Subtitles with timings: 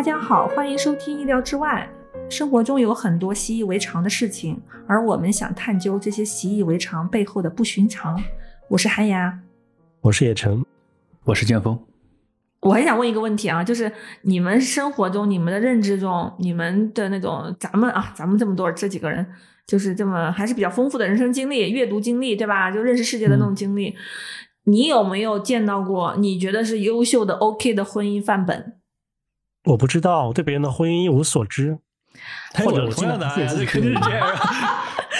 [0.00, 1.86] 大家好，欢迎收听意料之外。
[2.30, 8.18] 生活中有很多习以为常的事情，而我们想探究这些习以为常背后的不寻常。
[8.70, 9.38] 我是韩牙，
[10.00, 10.64] 我是叶晨，
[11.24, 11.78] 我是剑锋。
[12.62, 13.92] 我很想问一个问题啊，就是
[14.22, 19.26] 你们生活中、你们的认知中、你们的那种咱们啊，咱们这么多这几个人，
[19.66, 22.70] 就是这么还是比较丰富的人生经历、阅读经历，对吧？
[22.70, 23.94] 就认识世界的那种经历，
[24.64, 28.79] 你有没有见到过你觉得是优秀的 OK 的婚姻范本？
[29.64, 31.78] 我不知道，我对别人的婚姻一无所知。
[32.64, 34.26] 或者同样的， 这肯定是这样。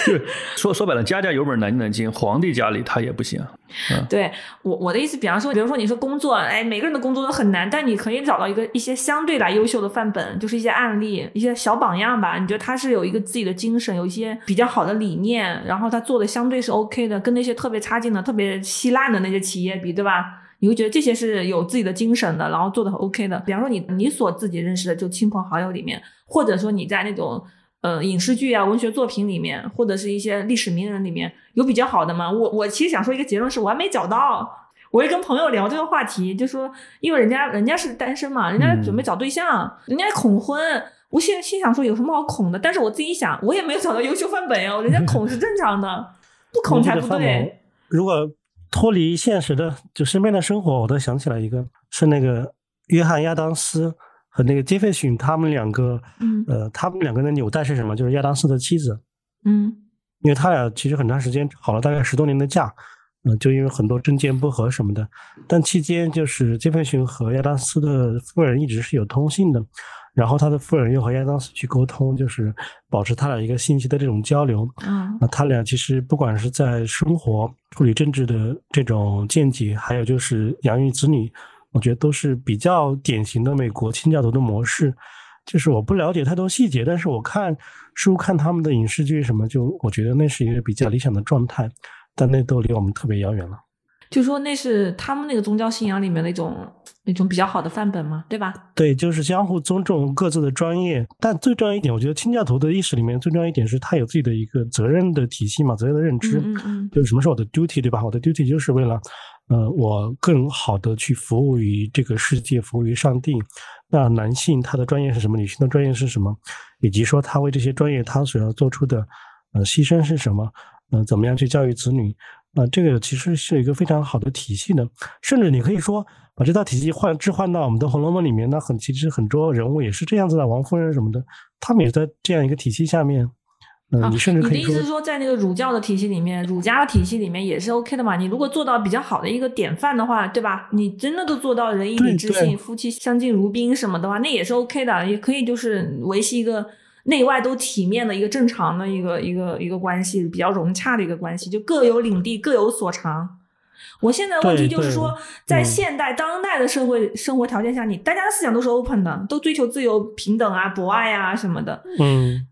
[0.05, 0.13] 就
[0.55, 3.39] 说说白了，家家有本难念的经，皇帝家里他也不行。
[4.09, 4.31] 对
[4.63, 12.37] 我我的意思，比方说，比如说你说工作，哎，每个人的工作都很难，但你可以找到一个一些相对来优秀的范本，就是一些案例，一些小榜样吧。
[12.39, 20.41] 你觉得他是有一个自己的精神，有一些比较好的理念，然后他做的相对是 OK 的，跟那些特别差劲的、特别稀烂的那些企业比，对吧？
[20.61, 23.39] 你会觉得这些是有自己的精神的，然后做的很 OK 的。
[23.39, 27.43] 比方说你你所自己认识的就亲朋好友里面，或者说你在那种
[27.81, 32.31] 呃影视剧啊、文学作品里面，或者是一些历史名人里面有比较好的吗？
[32.31, 34.69] 我我其实想说一个结论是我还没找到。
[34.91, 40.61] 我也跟朋友聊这个话题，就说因为人家人家是单身嘛，人家准备找对象，人家恐婚。
[41.09, 42.59] 我心心想说有什么好恐的？
[42.59, 44.79] 但是我自己想，我也没有找到优秀范本呀。
[44.81, 46.05] 人家恐是正常的，
[46.53, 47.61] 不恐才不对。
[47.87, 48.29] 如果。
[48.71, 52.51] 脱离现实的，就身边的生活，我都想起来一个，是那个
[52.87, 53.93] 约翰亚当斯
[54.29, 57.95] 和那个杰斐逊他们两个，嗯，呃，他们两个人的纽带是什么？
[57.95, 58.97] 就是亚当斯的妻子，
[59.43, 59.75] 嗯，
[60.21, 62.73] 因为他俩其实很长时间吵了大概十多年的架，
[63.25, 65.05] 嗯，就因为很多政见不合什么的，
[65.47, 69.61] 但期间就是杰斐逊和亚当斯的夫人一直是有通信的。
[70.13, 72.53] 然后他的夫人又和亚当斯去沟通，就是
[72.89, 74.67] 保持他俩一个信息的这种交流。
[74.85, 81.31] 嗯，那他俩其实不管是在生活、处理政治的这种见解，还有就是养育子女，
[81.71, 84.93] 我觉得都是比较典型的美国清教徒的模式。
[85.45, 87.57] 就是我不了解太多细节，但是我看
[87.95, 91.67] 书、看他们的影视剧什么，就我觉得那是一个比较理想的状态，
[92.15, 93.57] 但那都离我们特别遥远了。
[94.11, 96.53] 就说那是他们那个宗教信仰里面的一种
[97.03, 98.53] 那种比较好的范本嘛，对吧？
[98.75, 101.05] 对，就是相互尊重各自的专业。
[101.19, 106.39] 但最重要一点，我觉得清教徒的意识里面最重要一点是他有自己的一个责任的体系嘛，责任的认知。
[106.39, 106.89] 嗯嗯。
[106.91, 108.03] 就是什么是我的 duty，对吧？
[108.05, 109.01] 我的 duty 就是为了，
[109.47, 113.33] 呃，我更好的去服务于这个世界，服务于上帝。
[113.89, 115.35] 那男性他的专业是什么？
[115.37, 116.37] 女性的专业是什么？
[116.81, 119.05] 以及说他为这些专业他所要做出的
[119.53, 120.47] 呃牺牲是什么？
[120.91, 122.15] 呃，怎么样去教育子女？
[122.55, 124.85] 啊，这个其实是一个非常好的体系的，
[125.21, 131.23] 甚至你可以说把这套体系换置换到我们的《红楼梦》里面，那很其实很多人物也是这样子的，王夫人什么的，
[131.61, 133.29] 他们也在这样一个体系下面。
[133.93, 138.17] 嗯，你甚至可以说，你的意思是说，在那个儒教的体系里面，儒家的体系里面也是 OK 的嘛？
[138.17, 140.69] 你如果做到比较好的一个典范的话，对吧？
[140.73, 146.65] 你真的都做到仁义礼智信，夫妻相敬如宾什么的话，那也是 OK 的，也可以就是维系一个。
[147.03, 153.37] 内外都体面的一个正常的一个一个一个关系，比较融洽的一个关系，就各有领地，各有所长。
[153.99, 155.15] 我现在问题就是说，
[155.45, 161.83] 在现代当代的社会生活条件下，你大家的思想都是 open 的，都追求自由、平等啊、博爱啊什么的。
[161.99, 162.45] 嗯，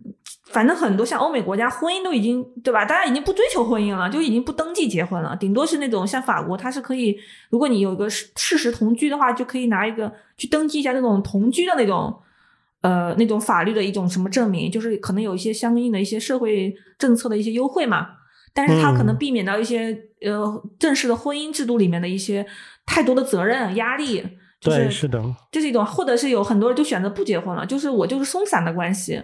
[0.45, 2.85] 反正很多像欧美国家，婚姻都已经对吧？
[2.85, 7.17] 大家已经不追求婚姻了，就已经不登记结婚了，顶多是那种像法国，它是可以，
[7.49, 12.19] 如果你有个事实同居的话，就可以拿一个去登记一下那种同居的那种。
[12.81, 18.07] 呃，那种法律的一种什么证明，就是可能有一些相应的一些社会政策的一些优惠嘛，
[18.53, 22.45] 但是他可能避免到一些呃正式的婚姻制度里面的一些
[22.85, 24.25] 太多的责任压力，
[24.61, 29.21] 对，是的，这是一种，或者是有很多人就选择不结婚了，就是我就是松散的关系，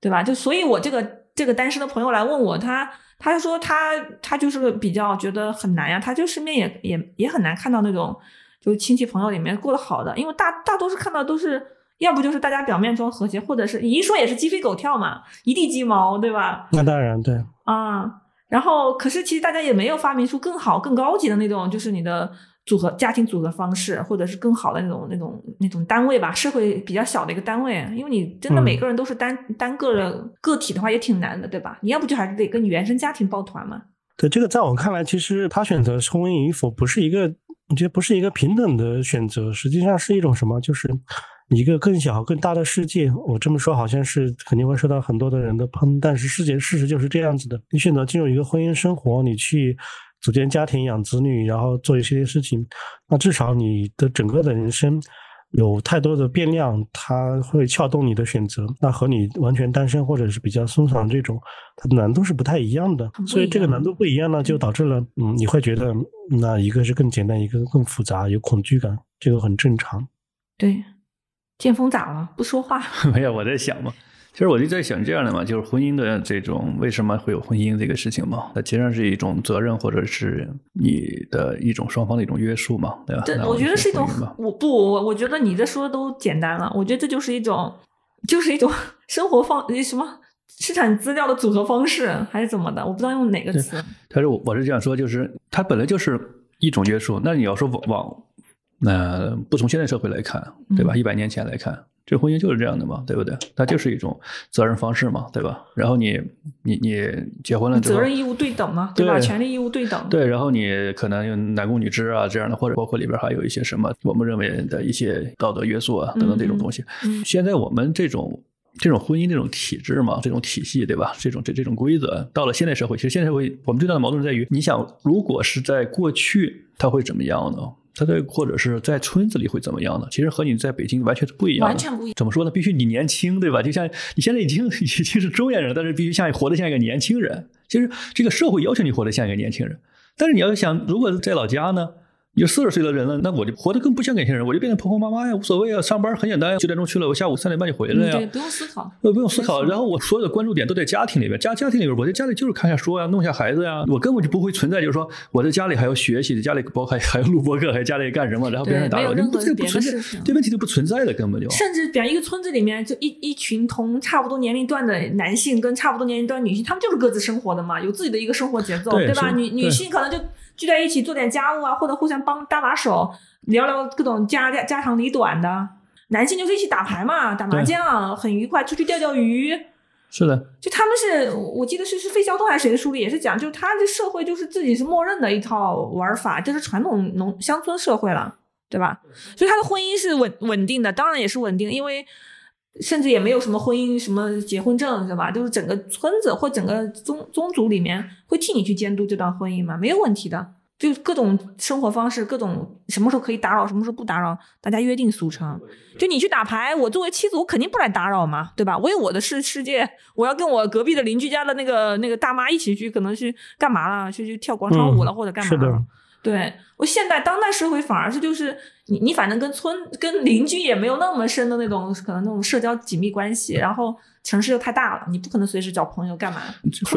[0.00, 0.22] 对吧？
[0.22, 1.02] 就所以，我这个
[1.34, 2.88] 这个单身的朋友来问我，他
[3.18, 8.16] 他说他他就是比较觉得很难呀，他就身边也也也很难看到那种
[8.60, 11.60] 就是亲戚朋友里面过得好的，因为大大多数看到都是。
[12.02, 16.68] 要不就是大家表面中和谐，或者是你一说也是鸡飞狗跳嘛，一地鸡毛，对吧？
[16.72, 18.18] 那当然对啊。
[18.48, 22.30] 然后，可是其实大家也没有发明出更好、更高级的那种，就是你的
[22.66, 27.76] 组合家庭组合方式，或者是更好的那种、那种、那种单位吧，社会比较小的一个单位。
[27.96, 31.78] 因为你真的每个人都是单单个的个体的话，也挺难的，对吧？
[31.80, 33.80] 你要不就还是得跟你原生家庭抱团嘛。
[34.18, 37.22] 对这个，在我看来，其实他选择婚姻与否，不是一个，
[37.70, 40.90] 我觉得不是一个平等的选择，实际上是一种什么，就是。
[41.54, 47.60] 一个更小、更大的世界，我这么说好像是肯定会受到很多的人的喷，但是世界事实就是这样子的。
[47.70, 49.76] 你选择进入一个婚姻生活，你去
[50.20, 52.66] 组建家庭、养子女，然后做一些事情，
[53.08, 55.02] 那至少你的整个的人生
[55.52, 58.66] 有太多的变量，它会撬动你的选择。
[58.80, 61.38] 那和你完全单身或者是比较松散这种，
[61.76, 63.10] 它的难度是不太一样的。
[63.26, 65.92] 所以这个难度不一样呢，就导致了嗯，你会觉得
[66.30, 70.08] 那一个是更简单，一个更复杂，有恐惧感，这个很正常。
[70.56, 70.82] 对。
[71.62, 72.28] 剑锋咋了？
[72.36, 72.82] 不说话？
[73.14, 73.92] 没有，我在想嘛。
[74.32, 78.50] 其实我就在想这样的嘛，就是婚姻的这种为什么会有婚姻这个事情嘛？
[78.52, 83.22] 它其实上是一种责任，或者是你的一种双方的一种约束嘛，对吧？
[83.24, 86.72] 对，我觉得是一种我不，我我觉得你这说的都简单了。
[86.74, 87.72] 我觉得这就是一种，
[88.26, 88.68] 就是一种
[89.06, 90.18] 生活方什么
[90.58, 92.84] 市场资料的组合方式，还是怎么的？
[92.84, 93.80] 我不知道用哪个词。
[94.08, 96.18] 但是我我是这样说，就是它本来就是
[96.58, 97.20] 一种约束。
[97.22, 98.22] 那你要说往往
[98.84, 100.42] 那不从现在社会来看，
[100.76, 100.92] 对吧？
[100.94, 103.32] 嗯一百年前来看，这婚姻就是这样的嘛，对不对？
[103.54, 104.18] 它就是一种
[104.50, 105.64] 责任方式嘛，对吧？
[105.76, 106.20] 然后你
[106.64, 107.00] 你你
[107.44, 109.20] 结婚了之后，责任义务对等嘛，对吧？
[109.20, 110.04] 权利义务对等。
[110.10, 116.84] 对，然后你可能有男工女织啊这样的，或者包括里边还有一些什么我们认为的一些道德约束啊等等这种东西。
[117.04, 118.42] 嗯现在我们这种
[118.78, 121.12] 这种婚姻这种体制嘛，这种体系对吧？
[121.18, 127.58] 这种这这种规则，到了现代社会，其实现代社会我们最大的矛盾在于，你想，如果是在过去，它会怎么样呢？
[127.94, 130.06] 它在或者是在村子里会怎么样呢？
[130.10, 132.50] 其实和你在北京完全是不一样的，完全不一样怎么说呢？
[132.50, 133.62] 必须你年轻，对吧？
[133.62, 137.48] 就像你现在已经 已经是中年人了，但是必须像活得像一个年轻人。
[137.68, 139.78] 其实这个社会要求你活得像一个年轻人，
[140.16, 141.90] 但是你要想，如果在老家呢？
[142.34, 148.12] 你四十岁的人了，那我就活得更不像年轻人，我就变成婆婆妈妈呀，无所谓啊，上班很简单呀，九点钟去了，我下午三点半就回来嗯，呀。
[148.12, 148.90] 对，不用思考。
[149.02, 161.50] 呃，不用思考，然后我所有的关注点都在家庭里边，家家庭里边，我在家里就是看下书呀，弄下孩子呀，我根本就不会存在，就是说我在家里还要学习，在家里包括还还要录播课，还家里干什么，然后别人打扰，对没有任何这不这不存在这问题就不存在的，根本就。
[161.50, 169.32] 甚至比方一个村子里面，就一一群同差不多年龄段的男性跟差不多年龄段女性，他们就是各自生活的嘛，有自己的一个生活节奏，对吧？
[169.32, 170.16] 女女性可能就
[170.62, 173.12] 聚在一起做点家务啊，或者互相帮搭把手，
[173.46, 175.68] 聊聊各种家家家长里短的。
[176.10, 179.58] 男性就是一起打牌嘛，打麻对将，很愉快，出去钓钓鱼。
[180.08, 188.36] 是的，就他们是我记得是是费孝通还是谁的书里也是讲，就是他这社会就是自己是默认的一套玩法，这是传统农乡村社会了，
[188.70, 189.00] 对吧？
[189.36, 192.06] 所以他的婚姻是稳稳定的，当然也是稳定，因为
[192.80, 195.30] 甚至也没有什么婚姻什么结婚证，是吧？
[195.30, 200.54] 就是整个村子或整个宗宗族里面会替你去监督这段婚姻嘛，没有问题的。
[200.78, 205.60] 就各种生活方式，各种什么时候可以打扰，什么时候不打扰，大家约定俗成。
[205.96, 208.76] 就你去打牌，我作为妻子，我肯定不来打扰嘛，对吧？
[208.76, 214.10] 我有我的世世界，我要跟我隔壁的邻居家的那个那个大妈一起去，可能去干嘛了？
[214.10, 215.80] 去去跳广场舞了，嗯或者干嘛是的了？
[216.20, 218.56] 对我现代当代社会反而是就是
[218.86, 226.42] 你你反正跟村跟邻居也没有那么深的那种可能那种社交紧密关系，然后城市又太大了，你不可能随时找朋友干嘛？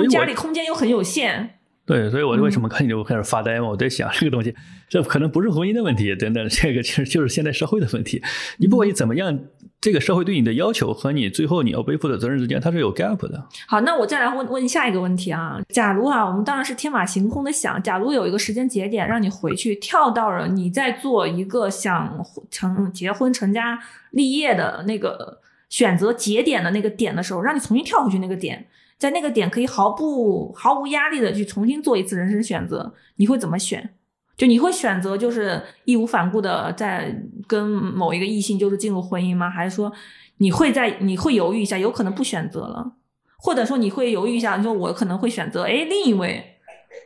[0.10, 3.68] 家里空间又很有限，对，所以我为什嗯么看你就开始发呆嘛？
[3.68, 4.56] 我在想这个东西，
[4.90, 8.22] 这可能不是婚姻的问题，等等，这个其实就是现代社会的问题。
[8.58, 9.40] 你不管你怎么样，
[9.80, 13.48] 这个社会对你的要求和你最后你要背负的责任之间，它是有 gap 的。
[13.68, 15.62] 好，那我再来问问下一个问题啊。
[15.70, 23.78] 假如啊，我们当然是天马行空的想，假如有一个时间节点让你回去，跳到了你在做一个想成结婚成家
[24.10, 25.40] 立业的那个
[25.70, 28.66] 选择节点的那个点的时候，让你重新跳回去那个点，
[28.97, 33.94] 在那个点可以毫不毫无压力的去重新做一次人生选择，你会怎么选？
[34.38, 39.50] 就你会选择就是义无反顾的在跟某一个异性就是进入婚姻吗？
[39.50, 39.92] 还是说
[40.38, 42.94] 你会在你会犹豫一下，有可能不选择了？
[43.38, 46.55] 或者说你会犹豫一下，你说我可能会选择哎另一位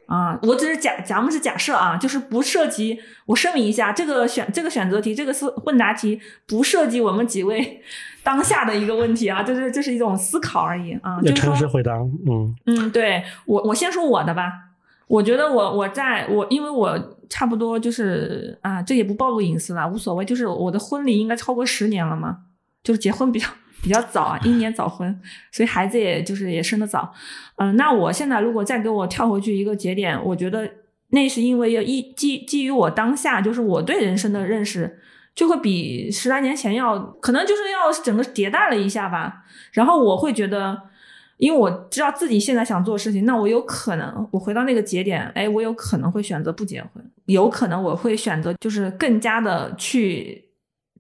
[0.10, 3.00] 啊，我只是假咱们是假设啊，就是不涉及。
[3.28, 7.80] 我声明一下，这个选这个选择题，这个是问答题，不涉及我们几位
[8.24, 11.18] 当下的一个问题啊，就是这是一种思考而已啊。
[11.18, 14.52] 要就是诚实回答，嗯，嗯，对我我先说我的吧。
[15.08, 20.26] 我觉得我我在我因为我差不多就是啊，这也不暴露隐私了，无所谓。
[20.26, 22.38] 就是我的婚礼应该超过十年了嘛，
[22.84, 23.48] 就是结婚比较
[23.82, 25.20] 比较早啊， 英年早婚，
[25.52, 27.14] 所以孩子也就是也生的早。
[27.58, 30.70] 嗯、那我现在如果再给我跳回去一个节点，我觉得
[31.10, 35.00] 那是因为要一基基于我当下就是我对人生的认识，
[35.34, 39.44] 就会比十来年前要可能就是要整个迭代了一下吧。
[39.72, 40.84] 然后我会觉得。
[41.40, 50.49] 因为我知道自己现在想做的事情，那我有可能，我回到那个节点，哎，我有可能会选择不结婚，有可能我会选择就是更加的去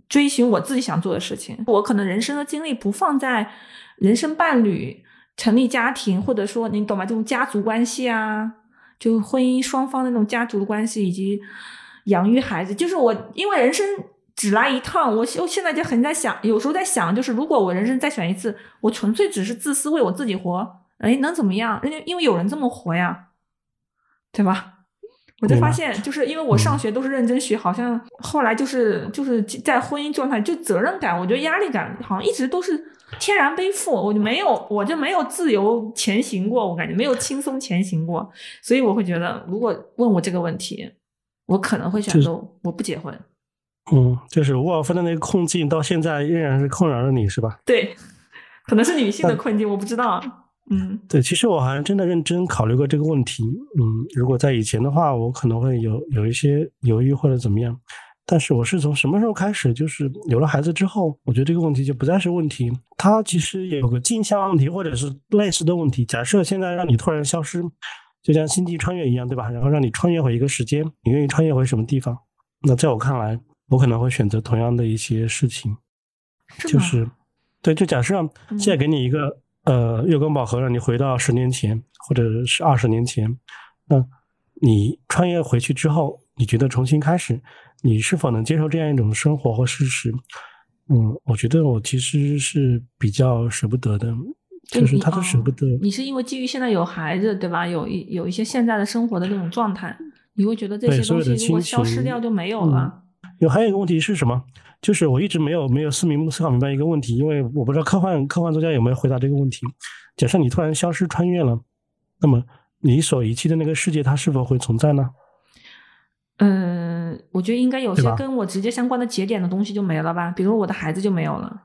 [0.10, 1.64] 追寻我自己想做的事情。
[1.68, 3.50] 我可能人生的精力不放在
[3.96, 5.02] 人生伴侣、
[5.38, 7.06] 成立家庭，或者说你懂吗？
[7.06, 8.52] 这种家族关系啊，
[9.00, 11.40] 就婚姻双方的那种家族的关系，以及
[12.06, 12.76] 养育孩子。
[12.76, 13.86] 就是我因为人生。
[14.36, 20.66] 只来一趟，我我现在就很在想，有时候在想，就是如果我人生再选一次，我纯粹只是自私为我自己活，
[21.00, 21.78] 哎，能怎么样？
[21.84, 23.26] 人家因为有人这么活呀，
[24.32, 24.79] 对吧？
[25.42, 32.78] 我就发现，就是因为我上学都是认真学，好像后来就是就是在婚姻状态，就责任感，我觉得压力感好像一直都是
[33.20, 38.30] 天然背负，我就没有，我就没有自由前行过，我感觉没有轻松前行过，
[38.62, 40.92] 所以我会觉得，如果问我这个问题，
[41.46, 43.18] 我可能会选择我不结婚。
[43.92, 47.58] 嗯，就是沃尔夫的那个困境到现在仍然是困扰着你，是吧？
[47.66, 47.96] 对，
[48.66, 50.22] 可能是女性的困境，我不知道。
[50.72, 53.44] 嗯，对，其实我好像真的认真考虑过这个问题。
[53.44, 57.76] 嗯，如果在以前的话，我可能会有有一些犹豫或者怎么样。
[58.24, 62.72] 但是我是从什么时候开始，就是有了孩子之后，我觉得这个问题就不再是问题。
[62.96, 66.06] 它其实也有个镜像问题，或者是类似的问题。
[66.06, 67.64] 假设现在让你突然消失，
[68.22, 69.50] 就像星际穿越一样，对吧？
[69.50, 72.16] 然后让你穿越回一个时间，你愿意穿越回什么地方？
[72.62, 75.76] 那在我看来，我可能会选择同样的一些事情，
[76.68, 77.10] 就是
[77.64, 78.16] 对，就假设
[78.50, 79.40] 现在给你一个。
[79.70, 83.38] 呃，月光宝盒让你回到十年前，或者是二十年前，
[83.88, 84.04] 那
[84.60, 87.40] 你穿越回去之后，你觉得重新开始，
[87.84, 90.12] 你是否能接受这样一种生活或事实？
[90.88, 94.12] 嗯，我觉得我其实是比较舍不得的，
[94.70, 95.68] 就是他都舍不得。
[95.84, 97.68] 你是因为基于现在有孩子，对吧？
[97.68, 99.96] 有一有一些现在的生活的那种状态，
[100.34, 103.04] 你会觉得这些东西如果消失掉就没有了。
[103.40, 104.44] 有还有一个问题是什么？
[104.82, 109.66] 就是我一直没有没有思明思考明白一个问题，因为我不知道科幻科幻作家有没有回答这个问题。
[110.16, 111.60] 假设你突然消失穿越了，
[112.22, 112.42] 那么
[112.80, 115.10] 你所遗弃的那个世界，它是否会存在呢？
[116.38, 121.64] 嗯，我觉得应该有些跟我直接相关的节点的东西就没了吧，比如我的孩子就没有了，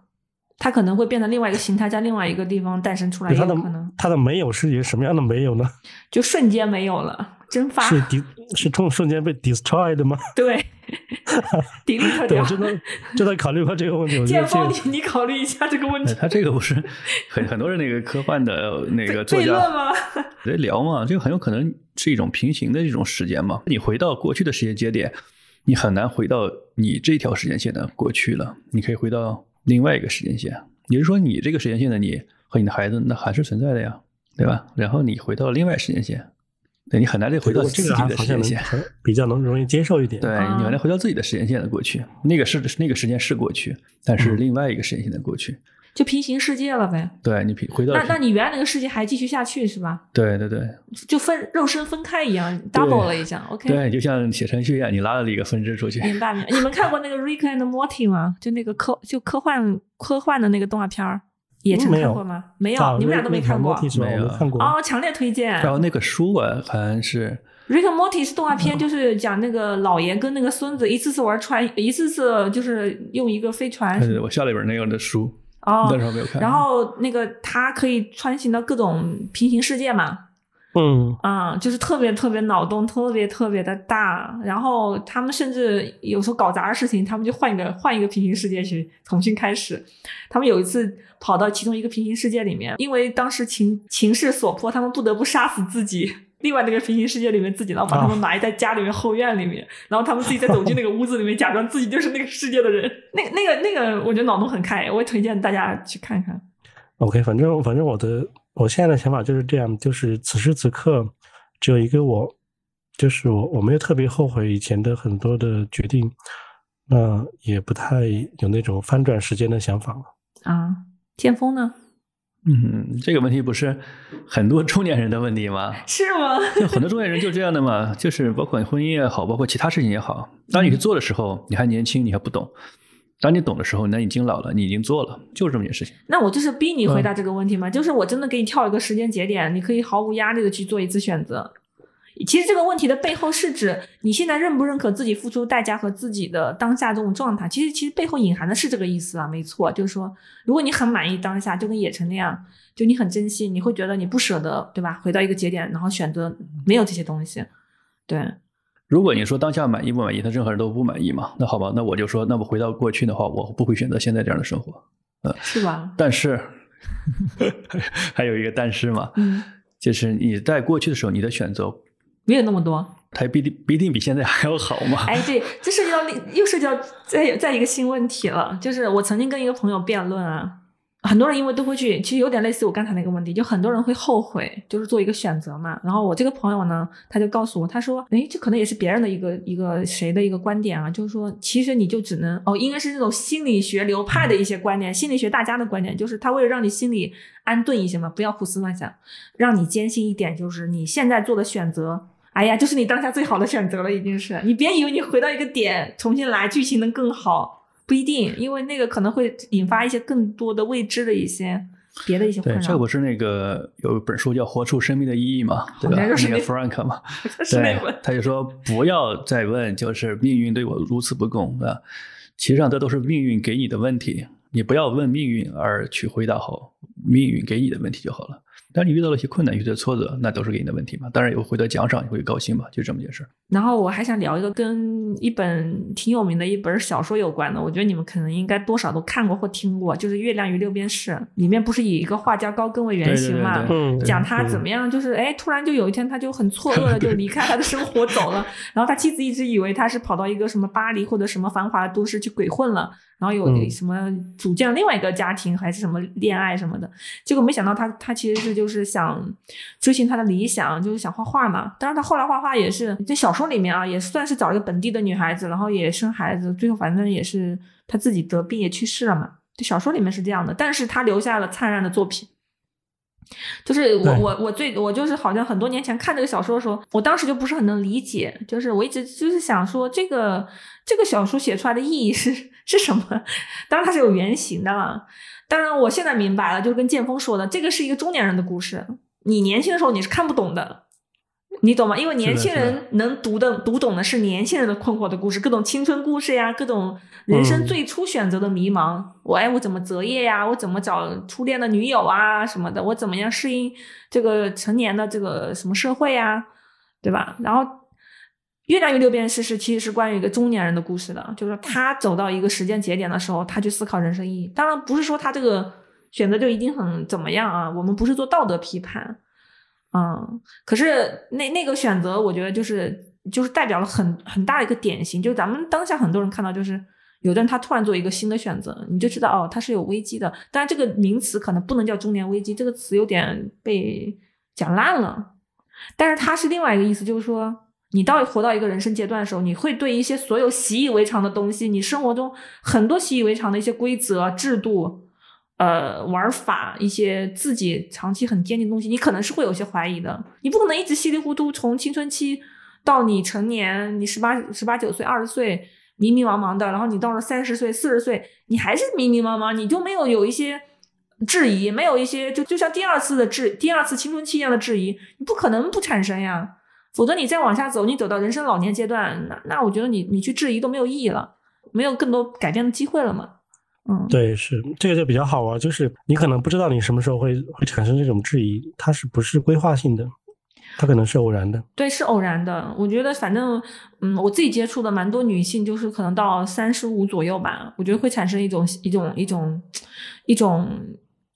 [0.59, 3.93] 他可能会变成另外一个形态，在另外一个地方诞生出来，有可能。
[3.97, 5.69] 他的没有是一个什么样的没有呢？
[6.11, 7.39] 就瞬间没有了。
[7.51, 8.21] 蒸发是敌
[8.57, 10.19] 是冲瞬间被 destroyed 吗？
[10.35, 10.65] 对，
[11.87, 12.45] 敌力特点。
[12.47, 12.81] 真的
[13.17, 14.27] 就在考虑过这个问题。
[14.27, 16.15] 建锋，你你考虑一下这个问题。
[16.19, 16.75] 他这个不是
[17.31, 19.93] 很很多人那个科幻的那个作家吗？
[20.45, 23.63] 在聊嘛，这个很有可能是一种平行的一种时间嘛。
[23.67, 25.13] 你回到过去的时间节点，
[25.65, 28.57] 你很难回到你这条时间线的过去了。
[28.73, 30.53] 你可以回到另外一个时间线，
[30.89, 34.01] 也就是说，你这个时间线的你和你的孩子，那还是存在的呀，
[34.37, 34.67] 对吧？
[34.77, 36.27] 然后你回到另外时间线。
[36.91, 38.63] 对你很难再回到自己的时间线，
[39.03, 40.21] 比较能容易接受一点。
[40.21, 45.57] 对你很难回到自己的时间线的过去，那个是那个时间是过去，但是另外一个时间线的过去，
[45.95, 47.09] 就平行世界了呗。
[47.23, 50.03] 对你平回到那那你原来那个世界还继续下去是吧？
[50.13, 50.61] 对对对，
[51.07, 53.47] 就分肉身分开一样，double 了一下。
[53.49, 56.01] OK，对，就像写程序一样，你拉了一个分支出去。
[56.01, 56.49] 明白明白。
[56.51, 58.35] 你们看过那个 Rick and Morty 吗？
[58.41, 61.21] 就那个科就科幻科幻的那个动画片儿。
[61.63, 62.45] 也看过吗？
[62.59, 63.75] 没有，你们俩都没看过。
[63.99, 65.51] 没有看过哦，强烈推荐。
[65.51, 67.39] 然后那个书啊，好像是
[67.75, 73.99] 《Rick and Morty》是动画片， 就是讲那个老爷跟那个孙子一次次玩船，一次次就是用一个飞船。
[74.21, 75.33] 我下了一本那样的书
[75.67, 76.41] 哦，但是没有看。
[76.41, 80.19] 然后那个他可以穿行到各种平行世界嘛。
[80.77, 89.85] 嗯啊，就是特别特别脑洞特别特别的大，然后他们甚至有时候搞砸的事情，他们就换一个换一个平行世界去重新开始。
[90.29, 96.13] 他们有一次跑到其中一个平行世界里面，因为当时情情势所迫，他们不得不杀死自己。
[96.45, 102.89] 另外那个平行世界里面自己，然后把他们埋在家里面后院里面，然后他们自己再走进那个屋子里面， 假装自己就是那个世界的人。
[103.15, 106.41] 那那个那个，我觉得脑洞很开，我也推荐大家去看看。
[106.99, 108.25] OK，反正反正我的。
[108.55, 111.05] 我现在的想法就是这样，就是此时此刻
[111.59, 112.33] 只有一个我，
[112.97, 116.09] 就是我，我没有特别后悔以前的很多的决定，
[116.87, 118.05] 那也不太
[118.39, 120.03] 有那种翻转时间的想法了。
[120.45, 120.71] 啊，
[121.17, 121.75] 剑锋呢？
[122.47, 123.75] 嗯，这个问题不是
[124.27, 125.75] 很多中年人的问题吗？
[125.87, 126.39] 是吗？
[126.69, 132.51] 很多中年人就这样的嘛，就是包括婚姻也好，包括其他事情也好，当你去做的时候，你还年轻，你还不懂。
[133.21, 135.97] 当你懂的时候，那已经老了，你已经做了，就是这么件事情。
[136.09, 137.71] 那我就是逼你回答这个问题吗？
[137.71, 141.55] 就是我真的给你跳一个时间节点，你可以毫无压力的去做一次选择。
[142.27, 147.49] 其实这个问题的背后是指你现在认不认可自己付出代价和自己的当下这种状态。
[147.49, 152.45] 其实其实背后隐含的是这个意思啊，没错，就是说，如果你很满意当下，就跟野城那样，
[152.75, 155.01] 就你很珍惜，你会觉得你不舍得，对吧？
[155.03, 157.45] 回到一个节点，然后选择没有这些东西，
[158.07, 158.35] 对。
[158.87, 161.33] 如果你说当下满意不满意，他任何人都不满意嘛？
[161.39, 164.85] 那好吧，那我就说，那么回到过去的话，我不会选择现在这样的生活，
[165.23, 165.91] 嗯，是吧？
[165.97, 166.39] 但是
[168.15, 169.43] 还有一个但是嘛，嗯，
[169.81, 171.75] 就是你在过去的时候，你的选择
[172.25, 175.05] 没有那么多，它必定不一定比现在还要好嘛？
[175.07, 180.61] 哎，对，这涉及到又涉及到再再一个新问题了，就是我曾经跟一个朋友辩论啊。
[181.07, 185.79] 很多人因为都会去，其实有点类似我刚才那个问题，就很多人会后悔，就是做一个选择嘛。
[185.85, 197.13] 然后我这个朋友呢，他就告诉我，他说：“哎，这可能也是别人的一个一个谁的一个观点啊，就是说，其实你就只能哦，应该是那种心理学流派的一些观点，心理学大家的观点，就是他为了让你心里
[197.43, 198.91] 安顿一些嘛，不要胡思乱想，
[199.37, 211.67] 让你坚信一点，就是你现在做的选择，哎呀，就是你当下最好的选择了，已经是你别以为你回到一个点重新来，剧情能更好。”不一定，因为那个可能会引发一些更多的未知的一些
[212.07, 212.69] 别的一些困对，扰。
[212.69, 215.97] 这不是那个有一本书叫《活出生命的意义》嘛，对吧？
[215.99, 217.03] 那个那 Frank 嘛，
[217.45, 221.77] 是那对，他就说不要再问，就是命运对我如此不公啊。
[222.39, 226.73] 其实上这都是命运给你的问题，你不要问命运而去回答好
[227.07, 228.41] 命运给你的问题就好了。
[228.73, 231.09] 当你遇到了一些困难、遇到挫折，那都是给你的问题嘛。
[231.11, 233.25] 当然有获得奖赏，你会高兴嘛，就这么件事。
[233.49, 243.65] 然后我还想聊一个跟一本挺有名的一本小说有关的，我觉得你们可能应该多少都看过或听过，就是《月亮与六便士》，里面不是以一个画家高更为原型嘛，
[244.05, 256.91] 讲他怎么样，就是哎，突然就有一天他就很错愕的就离开他的生活走了，然后他妻子一直以为他是跑到一个什么巴黎或者什么繁华的都市去鬼混了，然后有嗯什么组建了另外一个家庭，还是什么恋爱什么的，
[257.25, 259.35] 结果没想到他他其实是就是想
[259.81, 261.75] 追寻他的理想，就是想画画嘛。
[261.81, 269.31] 当然他后来画画也是在小说里面啊，也算是找一个本地的女孩子，然后也生孩子，最后反正也是他自己得病也去世了嘛。
[269.57, 272.29] 就小说里面是这样的，但是他留下了灿烂的作品。
[273.65, 280.47] 就是我我我最我就是好像很多年前看这个小说的时候，我当时就不是很能理解，就是我一直就是想说这个
[280.85, 282.33] 这个小说写出来的意义是
[282.67, 283.03] 是什么？
[283.71, 285.07] 当然它是有原型的了。
[285.49, 288.87] 当然我现在明白了，就是跟剑锋说的，这个是一个中年人的故事，
[289.25, 290.85] 你年轻的时候你是看不懂的。
[291.63, 291.97] 你懂吗？
[291.97, 299.03] 因为年轻人能读的读懂的是年轻人的困惑的故事，各种青春故事呀，各种人生嗯最初选择的迷茫。
[299.23, 300.47] 我哎，我怎么择业呀？
[300.47, 302.83] 我怎么找初恋的女友啊什么的？
[302.83, 303.73] 我怎么样适应
[304.11, 306.45] 这个成年的这个什么社会呀？
[307.01, 307.37] 对吧？
[307.39, 307.63] 然后
[308.67, 314.49] 《月亮与六便士》是其实是关于一个中年人的故事的，就是他走到一个时间节点的时候，他去思考人生意义。
[314.49, 315.73] 当然不是说他这个
[316.11, 319.19] 选择就一定很怎么样啊，我们不是做道德批判。
[319.93, 326.83] 嗯，可是那那个选择，我觉得就是就是代表了很很大的一个典型，就是咱们当下很多人看到，就是
[327.21, 330.29] 有的人他突然做一个新的选择，你就知道哦，他是有危机的。
[330.51, 334.19] 当然，这个名词可能不能叫中年危机，这个词有点被
[334.55, 335.35] 讲烂了。
[335.97, 337.64] 但是它是另外一个意思，就是说，
[337.95, 345.01] 你到活到一个人生阶段的时候，你会对一些所有习以为常的东西，你生活中很多习以为常的一些规则、制度。
[345.57, 350.25] 呃，玩法一些自己长期很坚定的东西，你可能是会有些怀疑的。
[350.43, 352.41] 你不可能一直稀里糊涂从青春期
[352.85, 360.61] 到你成年，你十八、十八九岁、二十岁迷迷茫茫的，然后你到了三十岁、四十岁，你还是迷迷茫茫，你就没有有一些
[361.25, 366.57] 质疑，没有一些就就像第二次的质、第二次青春期一样的质疑，你不可能不产生呀。
[366.95, 371.37] 否则你再往下走，你走到人生老年阶段，那那我觉得你你去质疑都没有意义了，
[371.73, 373.29] 没有更多改变的机会了嘛。
[373.91, 380.07] 嗯，对，是这个就比较好玩，就是你可能不知道你什么时候会会产生这种质疑，它是不是规划性的？
[380.79, 381.63] 它可能是偶然的。
[381.75, 382.75] 对，是偶然的。
[382.79, 383.63] 我觉得反正，
[384.01, 389.63] 嗯，我自己接触的蛮多女性，就是可能到三十五左右吧，我觉得会产生一种一种一种
[390.27, 390.69] 一种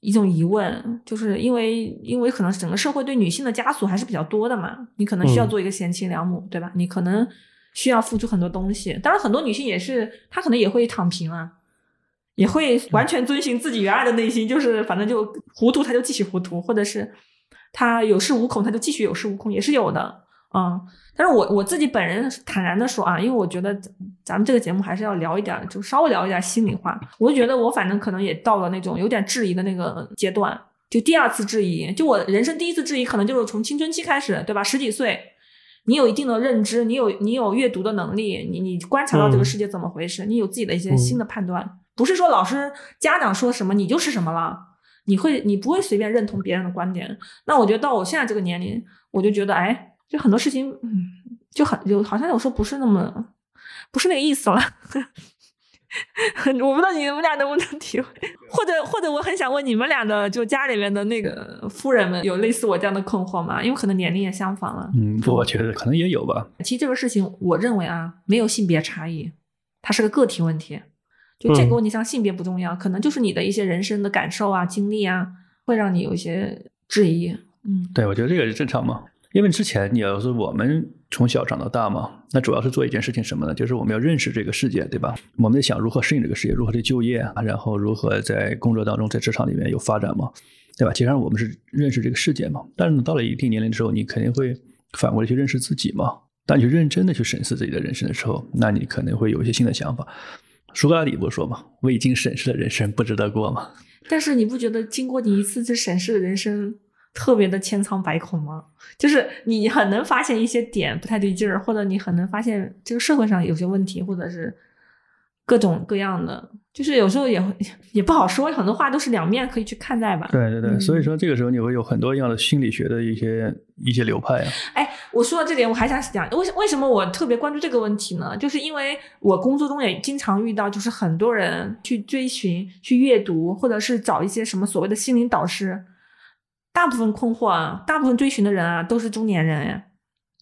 [0.01, 6.71] 一种疑问，就是因为因为可能整个社会对女性的枷锁还是比较多的嘛，你可能需要嗯做一个贤妻良母，对吧？
[6.75, 7.27] 你可能
[7.75, 8.93] 需要付出很多东西。
[9.03, 11.53] 当然，很多女性也是，她可能也会躺平啊。
[12.37, 17.13] 也会完全遵循自己原来的内心，就是反正就糊涂，她就继续糊涂，或者是
[17.73, 20.23] 她有恃无恐，她就继续有恃无恐，也是有的。
[20.55, 20.81] 嗯，
[21.15, 23.93] 但是我我自己本人坦然的说啊，因为我觉得咱
[24.25, 26.99] 咱们这个节目还是要聊一点，就稍微聊一点心里话。
[27.19, 30.59] 我就觉得我反正可能也到了那种有点质疑的那个阶段，
[30.89, 34.65] 就第二次质疑，就我人生第一次质疑，可能就是从青春期开始，对吧？
[34.65, 35.21] 十几岁，
[35.85, 44.67] 你有一定的认知，你有你有阅读的能力，你你观察到这个嗯世界怎么回事，你有自己的一些嗯新的判断，不是说老师家长说什么你就是什么了。
[45.05, 47.17] 你会，你不会随便认同别人的观点。
[47.47, 51.07] 那我觉得到我现在这个年龄，我就觉得，哎，就很多事情，嗯，
[51.53, 53.27] 就很有好像有时候不是那么，
[53.93, 54.61] 不是那个意思了。
[56.63, 58.07] 我不知道你们俩能不能体会，
[58.51, 63.63] 或者或者我很想问你们俩的，就家里面的那个夫人们，有类似我这样的困惑吗？
[63.63, 64.91] 因为可能年龄也相仿了。
[64.95, 66.47] 嗯，我觉得可能也有吧。
[66.61, 69.33] 其实这个事情，我认为啊，没有性别差异，
[69.81, 70.81] 它是个个体问题。
[71.39, 75.29] 就这个嗯问题上，性别不重要，可能就是你的一些人生的感受啊、经历啊，
[75.65, 77.31] 会让你有一些质疑。
[77.65, 79.05] 嗯，对，我觉得这个是正常嘛。
[79.33, 83.55] 因为之前你要是我们从小长到大嘛，那主要是做一件事情什么呢？
[83.55, 85.15] 就是我们要认识这个世界，对吧？
[85.37, 90.31] 我们在想如何适应这个世界，如何去就业，然后如何在工作当中、在职场里面有发展嘛，
[90.79, 90.93] 对吧？
[90.95, 92.63] 其实我们是认识这个世界嘛。
[92.75, 94.57] 但是呢，到了一定年龄之后，你肯定会
[94.99, 96.11] 反过来去认识自己嘛。
[96.47, 100.07] 当你认真的去审视自己的人生的时候，那你可能会有一些新的想法。
[100.73, 103.73] 苏格拉底不是说嘛，未经审视的人生不值得过嘛。
[104.09, 106.77] 但是你不觉得经过你一次次审视的人生，
[107.19, 108.65] 特别的千疮百孔吗？
[108.97, 114.57] 就是你很能发现一些点不太对劲儿，或者你很能发现这个社会上有些问题，或者是
[115.45, 117.53] 各种各样的，就是有时候也会
[117.91, 120.29] 也不好说，很多话都是两面可以去看待吧。
[120.31, 123.53] 对对对，嗯所以说这个时候你会有很多样的心理学的一些
[123.85, 124.53] 一些流派啊。
[124.75, 128.37] 哎，我说到这点，我还想讲，为什为什么我特别关注这个问题呢？
[128.37, 135.85] 就是因为我工作中也经常遇到，就是很多人去追寻、去阅读，或者是找一些什么所谓的心灵导师，
[136.73, 139.85] 大部分困惑啊，大部分追寻的人啊，都是中年人呀。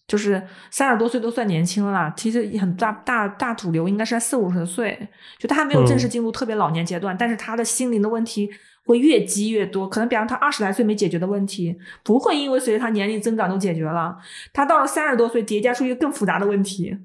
[0.07, 8.49] 就是三十多岁都算年轻了啦，其实很大大大主流应该是在四五十岁，就他还没有正式进入特别老年阶段，但是他的心灵的问题
[8.85, 14.15] 会越积越多，可能比方他二十来岁没解决的问题，不会因为随着他年龄增长都解决了，
[14.53, 16.97] 他到了三十多岁叠加出一个更复杂的问题，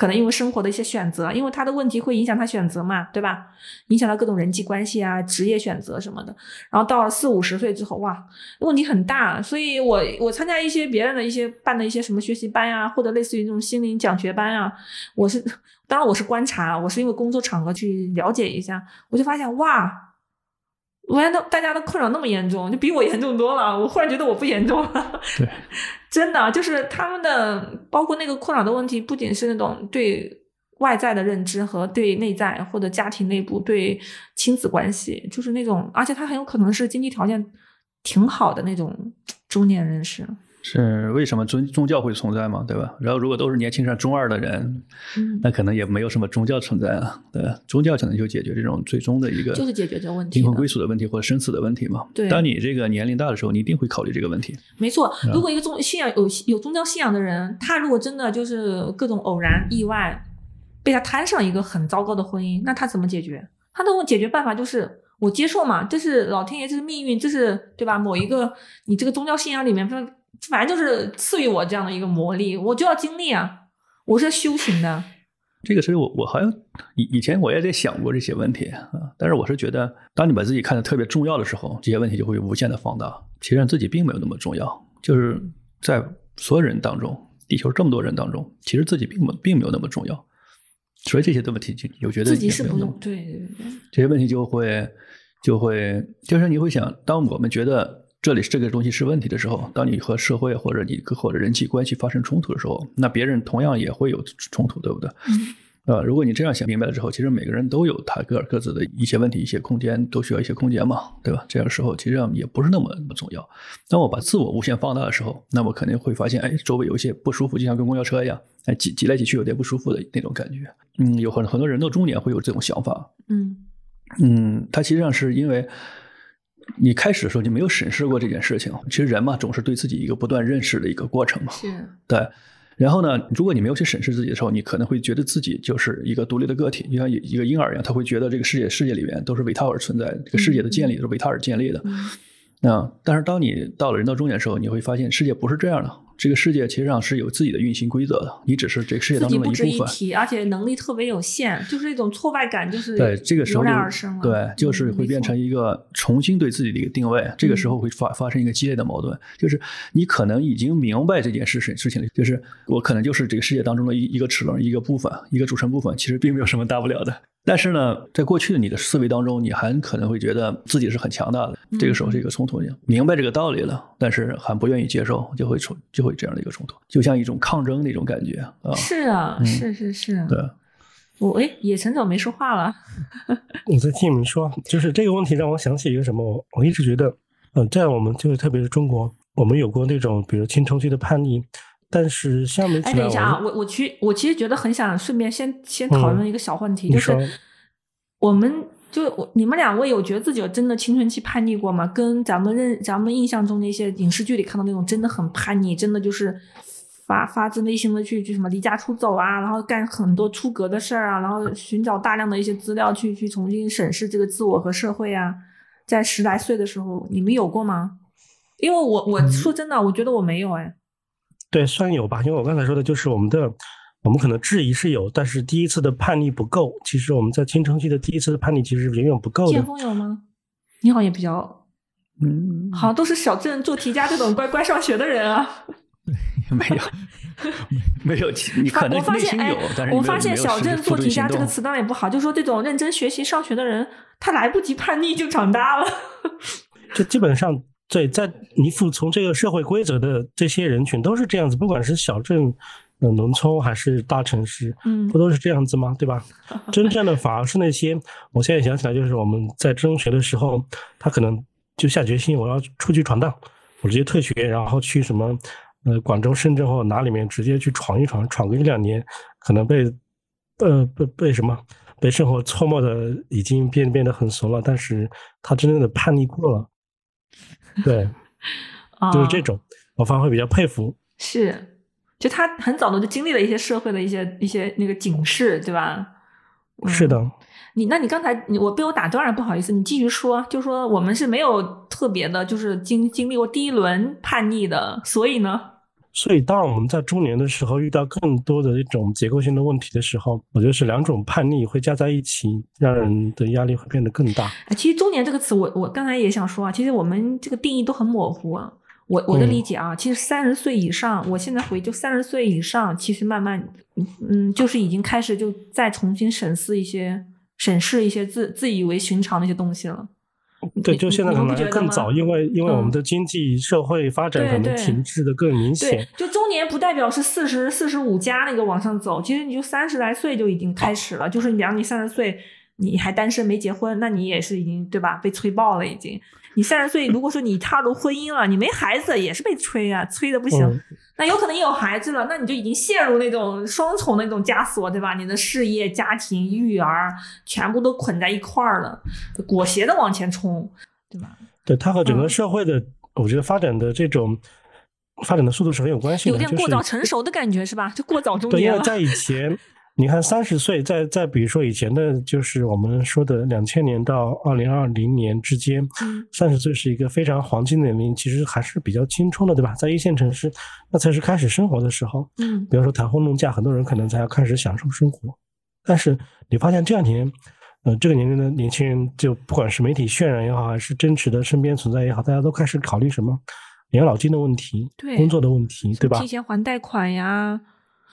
[0.00, 3.48] 可能因为生活的一些选择，因为他的问题会影响他选择嘛，对吧？
[3.88, 6.34] 影响到各种人际关系啊、职业选择什么的。
[6.70, 8.16] 然后到了四五十岁之后，哇，
[8.60, 9.42] 问题很大。
[9.42, 14.72] 所以我我参加一些别人的一些办的一些什么学习班呀、或者类似于这种心灵讲学班啊，
[15.14, 15.38] 我是
[15.86, 20.06] 当然我是观察，我是因为工作场合去了解一下，我就发现哇。
[21.16, 23.78] 原来都大家的困扰那么严重，就比我严重多了。
[23.78, 25.20] 我忽然觉得我不严重了。
[25.38, 25.48] 对，
[26.10, 30.42] 真的就是他们的，包括那个困扰的问题，不仅是那种对
[30.78, 34.00] 外在的认知和对内在或者家庭内部对
[34.34, 37.44] 亲子关系，就是那种，而且他很有可能是经济条件
[38.02, 39.12] 挺好的那种
[39.48, 40.26] 中年人士。
[40.62, 42.94] 是为什么宗宗教会存在嘛，对吧？
[43.00, 44.82] 然后如果都是年轻上中二的人，
[45.16, 47.20] 嗯，那可能也没有什么宗教存在了。
[47.32, 52.06] 对，宗教可能就解决这种最终的一个就是解决这个问题灵魂归属的问题或者生死的问题嘛。
[52.14, 54.56] 对当你这个年龄大的时候，你一定会考虑这个问题。
[54.78, 60.22] 没错，嗯如果一个宗信仰有有宗教信仰的人，他如果真的就是各种偶然意外
[60.82, 63.48] 被他摊上一个很糟糕的婚姻，那他怎么解决？
[63.72, 67.98] 他的解决办法就是我接受嘛，这是老天爷，这是命运，这是对吧？
[67.98, 68.52] 某一个
[68.86, 69.88] 你这个宗教信仰里面，
[70.48, 73.60] 反反正就是赐予我这样的一个魔力，我就要经历啊，
[74.06, 75.02] 我是修行的。
[75.62, 76.50] 这个是我我好像
[76.94, 83.14] 以以前我也在想过这些问题啊，但是我是觉得，当你把自己看得特别重要的时候，这些问题就会无限的放大。
[83.42, 85.38] 其实自己并没有那么重要，就是
[85.82, 86.02] 在
[86.38, 87.14] 所有人当中，
[87.46, 90.26] 地球这么多人当中，其实自己并没并没有那么重要。
[91.04, 94.88] 所以这些的问题，就我觉得自己是不用对对对，这些问题就会
[95.42, 105.10] 就会就是你会想，当我们觉得这里这个东西是问题的时候，当你和社会或者你或者人际关系发生冲突的时候，那别人同样也会有冲突，对不对？
[105.28, 105.54] 嗯
[105.86, 111.44] 呃，如果你这样想明白了之后，其实每个人都有他各各自的一些问题、一些空间，都需要一些空间嘛，对吧？
[111.48, 113.48] 这样的时候，其实上也不是那么那么重要。
[113.88, 120.70] 当我把自我无限放大的时候，那我肯定会发现，哎，周围有一些不舒服，就像跟公交车一样，哎，挤挤来挤去有点不舒服的那种感觉。
[120.98, 123.56] 嗯，有很很多人到中年会有这种想法，嗯
[124.22, 125.66] 嗯，他其实上是因为
[126.76, 128.72] 你开始的时候你没有审视过这件事情。
[128.90, 131.52] 其实人嘛，总是对自己一个不断认识的一个过程嘛。
[131.52, 131.68] 是
[132.06, 132.26] 对。
[132.76, 141.82] 然后呢，如果你没有去审视自己的时候，你可能会觉得自己就是一个独立的个体，就像一个婴儿一样，他会觉得这个世界世界里面都是为他而存在，这个世界的建立都是为他而建立的。
[141.84, 145.90] 嗯啊，但是当你到了人到中年的时候，你会发现世界不是这样的。
[146.20, 149.88] 这个世界其实上是有自己的运行规则的，你只是这个世界当中的一部分。
[150.14, 154.22] 而且能力特别有限，就是一种挫败感，就是对，这个时候油就然而生了。
[154.22, 157.26] 对，就是会变成一个重新对自己的一个定位。
[157.38, 159.58] 这个时候会发发生一个激烈的矛盾，就是
[159.92, 167.16] 你可能已经明白这件事事事情了，就是我可能就是这个世界当中的一一个齿轮，一个部分，一个组成部分，其实并没有什么大不了的。
[167.50, 171.58] 但是呢，在过去的你的思维当中，你还可能会觉得自己是很强大的。
[171.80, 178.72] 这个时候是一个冲突，明白这个道理了，但是还不愿意接受，就会冲就会这样的一个冲突，就像一种抗争那种感觉啊。
[178.76, 180.24] 是啊，嗯是是是。
[180.28, 180.38] 对，
[181.18, 182.72] 我哎，野城怎么没说话了？
[183.66, 187.12] 我在听你们说，就是这个问题让我想起一个什么，我我一直觉得，
[187.54, 191.42] 嗯、在我们就是特别是中国，我们有过那种比如青春期的叛逆，
[191.90, 197.30] 但是相比起哎，等一下啊，我我我其我其实觉得很想顺便先先讨论一个小问题，嗯就是
[198.20, 201.86] 我们就我你们两位有觉得自己有真的青春期叛逆过吗？
[201.88, 206.32] 跟咱们认咱们印象中那些影视剧里看到那种真的很叛逆，真的就是
[207.06, 215.34] 发发自内心的去去什么离家出走啊，然后干很多出格的事儿啊，然后寻找大量的一些资料去去重新审视这个自我和社会啊，
[215.86, 217.98] 在十来岁的时候，你们有过吗？
[218.58, 220.74] 因为我我嗯说真的，我觉得我没有哎。
[221.50, 223.40] 对算有吧，因为我刚才说的就是我们的，
[224.02, 226.72] 我们可能质疑是有，但是第一次的叛逆不够。
[226.84, 229.66] 其实我们在青春期的第一次的叛逆其实远远不够的剑的。
[229.66, 230.22] 锋有吗？
[230.82, 231.66] 你好像也比较，
[232.22, 235.48] 嗯，好像都是小镇做题家这种乖乖上学的人啊。
[236.50, 236.82] 没有，
[238.02, 238.30] 没有，
[238.62, 243.86] 你可能我发现，哎内心有，但是，你没有我发现“没有实小镇做题家”这个词当然也不好，就是说这种认真学习上学的人，
[244.18, 245.86] 他来不及叛逆就长大了。
[246.94, 252.54] 就基本上对，在你服从这个社会规则的这些人群都是这样子，不管是小镇
[253.00, 255.92] 呃农村还是大城市，嗯不都是这样子吗？
[255.98, 256.24] 对吧？
[256.70, 257.98] 真正的反而是那些，
[258.30, 260.64] 我现在想起来，就是我们在中学的时候，
[261.00, 261.44] 他可能
[261.76, 263.34] 就下决心我要出去闯荡，
[263.80, 265.36] 我直接退学，然后去什么
[265.84, 269.04] 呃广州、深圳或者哪里面直接去闯一闯，闯个一两年，
[269.40, 269.92] 可能被
[270.58, 271.58] 呃被被什么
[272.00, 275.10] 被生活搓磨的已经变变得很熟了，但是
[275.42, 276.68] 他真正的叛逆过了，
[277.84, 278.08] 对，
[279.12, 279.60] 就是这啊种，
[279.96, 280.96] 我反而会比较佩服。
[281.18, 281.78] 是，
[282.18, 286.06] 就他很早的就经历了一些社会的一些一些那个警示，对吧？
[286.82, 287.30] 嗯是的，
[287.74, 295.60] 你那你刚才你我被我打断了，不好意思，你继续说，就说我们是没有特别的，就是经经历过第一轮叛逆的，所以呢，
[296.12, 304.50] 所以，当我们在中年的时候遇到更多的一种结构性的问题的时候，我觉得是两种叛逆会加在一起，让人的压力会变得更大。
[304.66, 308.72] 哎其实“中年”这个词我，我刚才也想说啊，其实我们这个定义都很模糊啊。
[309.06, 313.68] 我我的理解啊，其实三十岁以上，我现在回就三十岁以上，其实慢慢，
[314.28, 317.24] 嗯，就是已经开始就再重新审视一些、
[317.56, 320.08] 审视一些自自以为寻常的一些东西了。
[320.82, 331.28] 对，就现在可能更早，因为因为我们嗯的经济社会发展可能停滞的更明对显。，就中年不代表是四十四十五加那个往上走，其实你就三十来岁就已经开始了。
[331.28, 332.38] 就是你比方你三十岁
[332.76, 335.14] 你还单身没结婚，那你也是已经对吧？
[335.22, 336.20] 被催爆了已经。
[336.54, 340.64] 你三十岁，如果说你踏入婚姻了，你没孩子也是被催啊，催的不行。
[340.64, 340.80] 嗯
[341.20, 345.12] 那有可能你有孩子了，那你就已经陷入那种双重的那种枷锁，对吧？
[345.12, 348.98] 你的事业、家庭、育儿全部都捆在一块儿了，
[349.46, 350.66] 裹挟的往前冲，
[351.10, 351.28] 对吧？
[351.66, 352.82] 对，它和整个嗯社会的，
[353.16, 354.34] 我觉得发展的这种
[355.26, 356.32] 发展的速度是很有关系的。
[356.32, 357.92] 有点过早成熟的感觉是吧？
[357.94, 358.78] 就过早中对，因年了。
[358.78, 359.58] 为在以前，
[360.00, 369.74] 你看三十岁，在在比如说以前的，就是我们说的两千年到二零二零年之间嗯，三十岁是一个非常黄金的年龄，其实还是比较青春的，对吧？
[369.74, 370.50] 在一线城市，
[370.90, 372.26] 那才是开始生活的时候。
[372.38, 375.28] 嗯比方说谈婚论嫁，很多人可能才要开始享受生活。
[375.84, 376.16] 但是
[376.48, 377.30] 你发现这两年，
[377.84, 383.38] 呃，这个年龄的年轻人，就不管是媒体渲染也好，还是真实的身边存在也好，大家都开始考虑什么
[383.90, 386.26] 养老金的问题，对工作的问题，对吧提？
[386.26, 387.60] 前还贷款呀，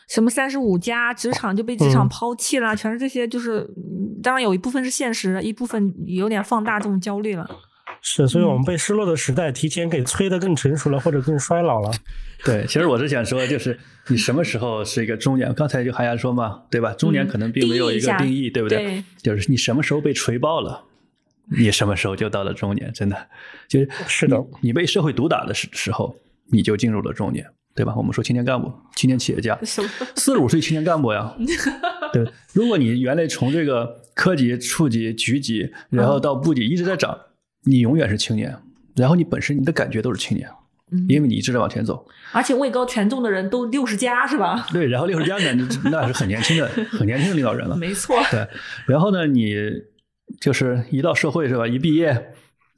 [0.07, 7.49] 什么三十五加，职场就被职场嗯抛弃了，全是这些，就是嗯当然有一部分是现实，一部分有点放大这种焦虑了。
[8.01, 11.91] 是，所以我们嗯被失落的时代提前给催得更成熟了，或者更衰老了。
[12.45, 15.53] 对，其实我是想说，就是你什么时候是一个中年？
[15.53, 16.93] 刚才就韩阳说嘛，对吧？
[16.93, 20.85] 中年嗯可能并没有一个定义，对不对就是你什么时候被锤爆了，
[21.57, 23.27] 你什么时候就到了中年，真的，
[23.67, 26.15] 就是是的，你被社会毒打的时时候，
[26.51, 27.45] 你就进入了中年，
[27.77, 27.93] 对吧？
[27.95, 31.33] 我们说青年干部、青年企业家， 四十五岁青年干部呀，
[32.11, 32.25] 对。
[32.53, 37.15] 如果你原来从这个科级、处级、局级，然后到部级一直在涨，
[37.65, 38.57] 你永远是青年，
[38.95, 40.49] 然后你本身你的感觉都是青年，
[40.91, 42.07] 嗯因为你一直在往前走。
[42.31, 44.65] 而且位高权重的人都六十加是吧？
[44.73, 47.75] 对，然后六十加呢，那是很年轻的、很年轻的领导人了。
[47.75, 48.47] 没错，对，
[48.87, 49.53] 然后呢，你
[50.41, 51.67] 就是一到社会是吧？
[51.67, 52.33] 一毕业，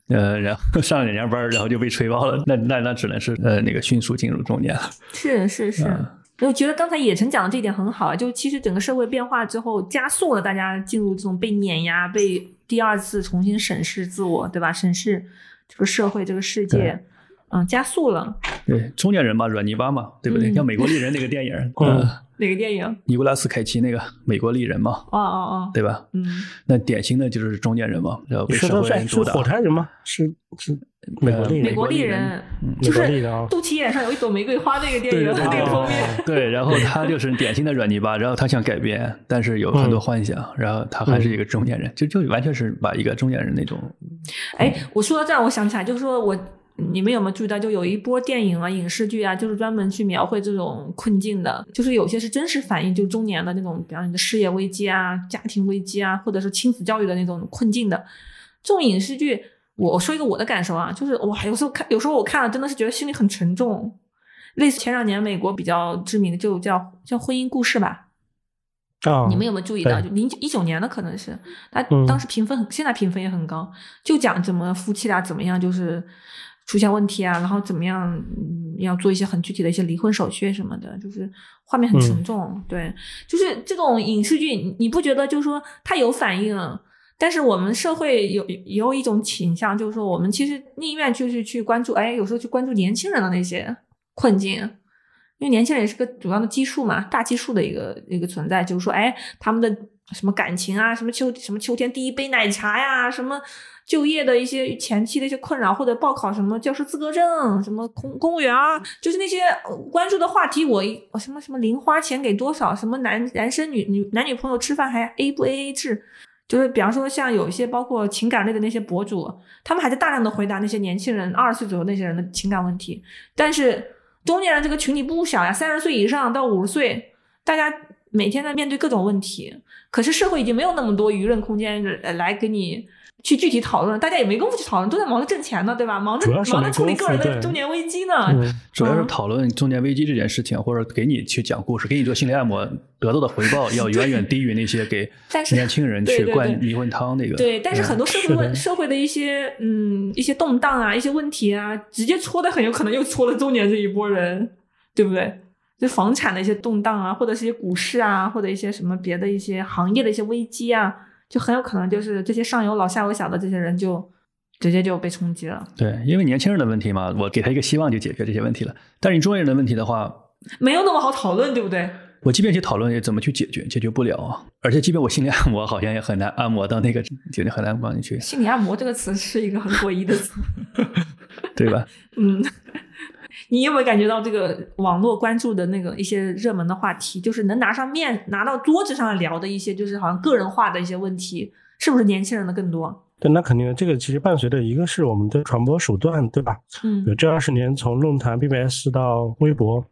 [0.10, 4.89] 呃，然后上了两年班，然后就被吹爆了，那那那只能是呃那个迅速进入中年了。
[5.13, 5.86] 是是是。
[5.86, 6.06] 嗯
[6.41, 14.72] 我觉得刚才野城讲的这一点很好啊，就其实整个社会变化之后，加速了大家进入这种被碾压、被第二次重新审视自我，对吧？
[14.72, 15.22] 审视
[15.67, 16.98] 这个社会、这个世界，
[17.51, 18.35] 嗯，加速了。
[18.65, 20.49] 对，中年人嘛，软泥巴嘛，对不对？
[20.51, 22.97] 嗯像美国丽人那个电影，嗯呃， 哪个电影？
[23.05, 26.05] 尼古拉斯凯奇那个美国丽人嘛，哦哦哦，对吧？
[26.13, 26.23] 嗯，
[26.65, 29.33] 那典型的就是中年人嘛，然后被社会毒打。
[29.33, 29.89] 火柴人吗？
[30.03, 30.77] 是是
[31.21, 32.41] 美国呃丽人美国丽丽人
[32.81, 32.99] 就是
[33.49, 36.03] 肚脐眼上有一朵玫瑰花那个电影，对对对那个对封面。
[36.25, 43.79] 对，然后他就是典型的软泥巴，然后他想改变，但是有很多嗯幻想，然后他还是一个中年人，就就完全是把一个中年人那种
[44.57, 46.38] 哎，我说到这儿，我想起来，就是说我
[46.91, 58.05] 你们有没有注意到，就有一波电影啊、影视剧啊，就是专门去描绘这种困境的，就是有些是真实反映就中年的那种，比方你的事业危机啊、家庭危机啊，或者是亲子教育的那种困境的
[58.63, 59.43] 这种影视剧。
[59.75, 63.97] 我我说一个我的感受啊，就是哇，有时候看，有时候我看了真的是觉得心里很沉重。
[64.55, 68.07] 类似前两年美国比较知名的就叫叫《婚姻故事》吧，
[69.03, 70.01] 啊，你们有没有注意到？
[70.01, 71.37] 就零一九年的可能是，
[71.71, 73.71] 他嗯当时评分很，现在评分也很高，
[74.03, 76.03] 就讲怎么夫妻俩怎么样就是
[76.69, 81.27] 出现问题啊，然后怎么样、嗯、要做一些很具体的一些离婚手续什么的，就是
[81.63, 82.63] 画面很沉嗯重。
[82.67, 82.93] 对，
[83.27, 86.55] 就是这种影视剧，你你不觉得就是说它有反应？
[87.17, 93.75] 但是我们社会有也有一种倾向，就是说我们其实宁愿就是去关注，哎，有时候去关注年轻人的那些
[94.13, 94.69] 困境。
[95.39, 99.69] 因为年轻人也是个主要的基数嘛，大基数的一个一个存在，就是说，哎，他们的
[100.12, 103.41] 什么感情啊，什么秋什么秋天第一杯奶茶呀，什么
[103.89, 109.39] 就业的一些前期的一些困扰，或者报考什么教师资格证，什么公公务员啊，就是那些
[109.91, 110.84] 关注的话题，我
[111.17, 116.04] 什么什么零花钱给多少，什么男男生女女男女朋友吃饭还 A 不 A A 制。
[116.47, 119.32] 就是比方说，像有一些包括情感类的那些博主，
[119.63, 123.02] 他们还在大量的回答那些年轻人二十岁左右那些人的情感问题。
[123.36, 123.84] 但是
[124.23, 127.73] 中年人这个群体不小呀，三十岁以上到五十岁，大家
[128.12, 129.56] 每天在面对各种问题，
[129.89, 131.84] 可是社会已经没有那么多舆论空间
[132.17, 132.88] 来给你。
[133.21, 135.99] 去具体讨论，大家也没工夫去讨论，都在忙着挣钱呢，对吧？
[135.99, 138.34] 忙着忙着处理个人的中年危机呢。
[138.71, 142.65] 主要是讨论中年危机这件事情，或者给你去讲故事，给你做心理按摩，
[142.97, 145.12] 得到的回报 要远远低于那些给
[145.51, 147.36] 年轻人去灌迷魂汤那个。
[147.36, 154.49] 对，但是很多社会问社会的一些嗯一些动荡啊，一些问题啊，直接戳的很有可能又戳了中年这一波人，
[154.95, 155.41] 对不对？
[155.77, 160.95] 就房产的一些动荡啊，或者是一些股市啊，或者一些什么别的一些行业的一些危机啊。
[161.29, 164.11] 就很有可能就是这些上有老下有小的这些人就
[164.59, 165.63] 直接就被冲击了。
[165.77, 168.75] 对，因为年轻人的问题嘛，我给他一个希望就解决这些问题了。
[168.99, 170.13] 但是你中年人的问题的话，
[170.59, 171.89] 没有那么好讨论，对不对？
[172.23, 173.65] 我即便去讨论，也怎么去解决？
[173.67, 174.43] 解决不了啊！
[174.61, 178.19] 而且即便我心理按摩，好像也很难按摩到那个，解决很难帮你去。
[178.19, 180.33] 心理按摩这个词是一个很诡异的词，
[181.55, 181.85] 对吧？
[182.17, 182.43] 嗯。
[183.47, 193.06] 你有没有感觉到这个网络关注的那个一些热门的话题，就是能拿上面拿到桌子上聊的一些，就是好像个人化的一些问题，是不是年轻人的更多？
[193.19, 193.73] 对，那肯定的。
[193.73, 196.56] 这个其实伴随着一个是我们的传播手段，对吧？
[196.84, 199.84] 嗯，有这二十年，从论坛、BBS 到微博，